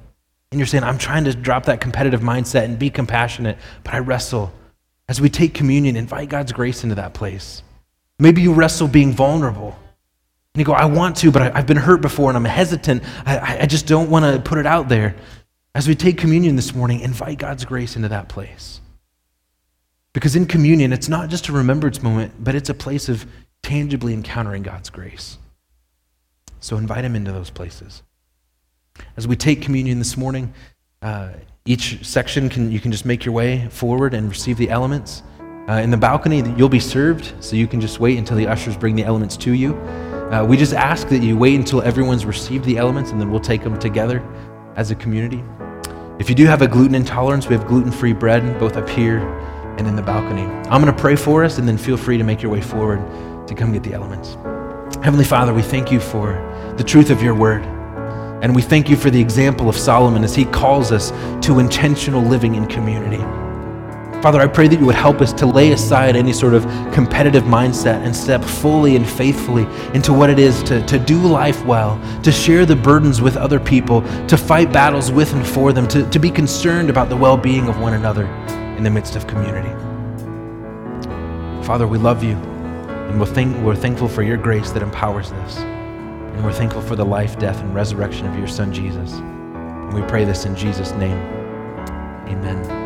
And 0.50 0.60
you're 0.60 0.66
saying, 0.66 0.84
I'm 0.84 0.98
trying 0.98 1.24
to 1.24 1.34
drop 1.34 1.64
that 1.64 1.80
competitive 1.80 2.20
mindset 2.20 2.64
and 2.64 2.78
be 2.78 2.90
compassionate, 2.90 3.58
but 3.82 3.94
I 3.94 3.98
wrestle. 3.98 4.52
As 5.08 5.20
we 5.20 5.28
take 5.28 5.54
communion, 5.54 5.96
invite 5.96 6.28
God's 6.28 6.52
grace 6.52 6.84
into 6.84 6.94
that 6.96 7.14
place. 7.14 7.62
Maybe 8.18 8.42
you 8.42 8.52
wrestle 8.52 8.88
being 8.88 9.12
vulnerable. 9.12 9.76
And 10.54 10.60
you 10.60 10.64
go, 10.64 10.72
I 10.72 10.84
want 10.84 11.16
to, 11.16 11.32
but 11.32 11.42
I, 11.42 11.56
have 11.56 11.66
been 11.66 11.76
hurt 11.76 12.00
before 12.00 12.30
and 12.30 12.36
I'm 12.36 12.44
hesitant. 12.44 13.02
I, 13.26 13.62
I 13.62 13.66
just 13.66 13.88
don't 13.88 14.08
want 14.08 14.24
to 14.24 14.40
put 14.40 14.58
it 14.58 14.66
out 14.66 14.88
there. 14.88 15.16
As 15.74 15.88
we 15.88 15.96
take 15.96 16.16
communion 16.16 16.54
this 16.54 16.72
morning, 16.72 17.00
invite 17.00 17.38
God's 17.38 17.64
grace 17.64 17.96
into 17.96 18.08
that 18.08 18.28
place. 18.28 18.80
Because 20.12 20.36
in 20.36 20.46
communion, 20.46 20.92
it's 20.92 21.08
not 21.08 21.28
just 21.28 21.48
a 21.48 21.52
remembrance 21.52 22.04
moment, 22.04 22.32
but 22.38 22.54
it's 22.54 22.68
a 22.68 22.74
place 22.74 23.08
of 23.08 23.26
tangibly 23.64 24.14
encountering 24.14 24.62
God's 24.62 24.90
grace. 24.90 25.38
So 26.60 26.76
invite 26.76 27.04
Him 27.04 27.16
into 27.16 27.32
those 27.32 27.50
places. 27.50 28.04
As 29.16 29.26
we 29.26 29.34
take 29.34 29.60
communion 29.60 29.98
this 29.98 30.16
morning, 30.16 30.54
uh, 31.02 31.30
each 31.64 32.06
section 32.06 32.48
can 32.48 32.70
you 32.70 32.78
can 32.78 32.92
just 32.92 33.04
make 33.04 33.24
your 33.24 33.34
way 33.34 33.66
forward 33.70 34.14
and 34.14 34.28
receive 34.28 34.56
the 34.56 34.70
elements. 34.70 35.24
Uh, 35.68 35.80
in 35.82 35.90
the 35.90 35.96
balcony, 35.96 36.44
you'll 36.56 36.68
be 36.68 36.78
served, 36.78 37.32
so 37.40 37.56
you 37.56 37.66
can 37.66 37.80
just 37.80 37.98
wait 37.98 38.18
until 38.18 38.36
the 38.36 38.46
ushers 38.46 38.76
bring 38.76 38.94
the 38.94 39.02
elements 39.02 39.36
to 39.38 39.52
you. 39.52 39.74
Uh, 40.34 40.44
we 40.44 40.56
just 40.56 40.72
ask 40.72 41.08
that 41.10 41.22
you 41.22 41.36
wait 41.36 41.54
until 41.54 41.80
everyone's 41.82 42.26
received 42.26 42.64
the 42.64 42.76
elements 42.76 43.12
and 43.12 43.20
then 43.20 43.30
we'll 43.30 43.38
take 43.38 43.62
them 43.62 43.78
together 43.78 44.20
as 44.74 44.90
a 44.90 44.94
community. 44.96 45.44
If 46.18 46.28
you 46.28 46.34
do 46.34 46.44
have 46.46 46.60
a 46.60 46.66
gluten 46.66 46.96
intolerance, 46.96 47.46
we 47.46 47.54
have 47.54 47.68
gluten 47.68 47.92
free 47.92 48.12
bread 48.12 48.58
both 48.58 48.76
up 48.76 48.88
here 48.88 49.20
and 49.78 49.86
in 49.86 49.94
the 49.94 50.02
balcony. 50.02 50.42
I'm 50.42 50.82
going 50.82 50.92
to 50.92 51.00
pray 51.00 51.14
for 51.14 51.44
us 51.44 51.58
and 51.58 51.68
then 51.68 51.78
feel 51.78 51.96
free 51.96 52.18
to 52.18 52.24
make 52.24 52.42
your 52.42 52.50
way 52.50 52.60
forward 52.60 52.98
to 53.46 53.54
come 53.54 53.72
get 53.72 53.84
the 53.84 53.92
elements. 53.92 54.34
Heavenly 55.04 55.24
Father, 55.24 55.54
we 55.54 55.62
thank 55.62 55.92
you 55.92 56.00
for 56.00 56.32
the 56.78 56.82
truth 56.82 57.10
of 57.10 57.22
your 57.22 57.36
word. 57.36 57.62
And 58.42 58.56
we 58.56 58.62
thank 58.62 58.88
you 58.88 58.96
for 58.96 59.10
the 59.10 59.20
example 59.20 59.68
of 59.68 59.76
Solomon 59.76 60.24
as 60.24 60.34
he 60.34 60.46
calls 60.46 60.90
us 60.90 61.12
to 61.46 61.60
intentional 61.60 62.20
living 62.20 62.56
in 62.56 62.66
community. 62.66 63.22
Father, 64.24 64.40
I 64.40 64.46
pray 64.46 64.68
that 64.68 64.80
you 64.80 64.86
would 64.86 64.94
help 64.94 65.20
us 65.20 65.34
to 65.34 65.44
lay 65.44 65.72
aside 65.72 66.16
any 66.16 66.32
sort 66.32 66.54
of 66.54 66.64
competitive 66.94 67.42
mindset 67.42 68.02
and 68.06 68.16
step 68.16 68.42
fully 68.42 68.96
and 68.96 69.06
faithfully 69.06 69.64
into 69.92 70.14
what 70.14 70.30
it 70.30 70.38
is 70.38 70.62
to, 70.62 70.82
to 70.86 70.98
do 70.98 71.18
life 71.18 71.62
well, 71.66 72.00
to 72.22 72.32
share 72.32 72.64
the 72.64 72.74
burdens 72.74 73.20
with 73.20 73.36
other 73.36 73.60
people, 73.60 74.00
to 74.26 74.38
fight 74.38 74.72
battles 74.72 75.12
with 75.12 75.34
and 75.34 75.46
for 75.46 75.74
them, 75.74 75.86
to, 75.88 76.08
to 76.08 76.18
be 76.18 76.30
concerned 76.30 76.88
about 76.88 77.10
the 77.10 77.16
well 77.18 77.36
being 77.36 77.68
of 77.68 77.78
one 77.80 77.92
another 77.92 78.24
in 78.78 78.82
the 78.82 78.88
midst 78.88 79.14
of 79.14 79.26
community. 79.26 79.68
Father, 81.66 81.86
we 81.86 81.98
love 81.98 82.24
you, 82.24 82.36
and 82.36 83.20
we're, 83.20 83.26
thank, 83.26 83.54
we're 83.58 83.76
thankful 83.76 84.08
for 84.08 84.22
your 84.22 84.38
grace 84.38 84.70
that 84.70 84.82
empowers 84.82 85.28
this. 85.32 85.58
And 85.58 86.42
we're 86.42 86.50
thankful 86.50 86.80
for 86.80 86.96
the 86.96 87.04
life, 87.04 87.38
death, 87.38 87.60
and 87.60 87.74
resurrection 87.74 88.26
of 88.26 88.38
your 88.38 88.48
Son, 88.48 88.72
Jesus. 88.72 89.12
And 89.12 89.92
we 89.92 90.00
pray 90.08 90.24
this 90.24 90.46
in 90.46 90.56
Jesus' 90.56 90.92
name. 90.92 91.18
Amen. 92.26 92.83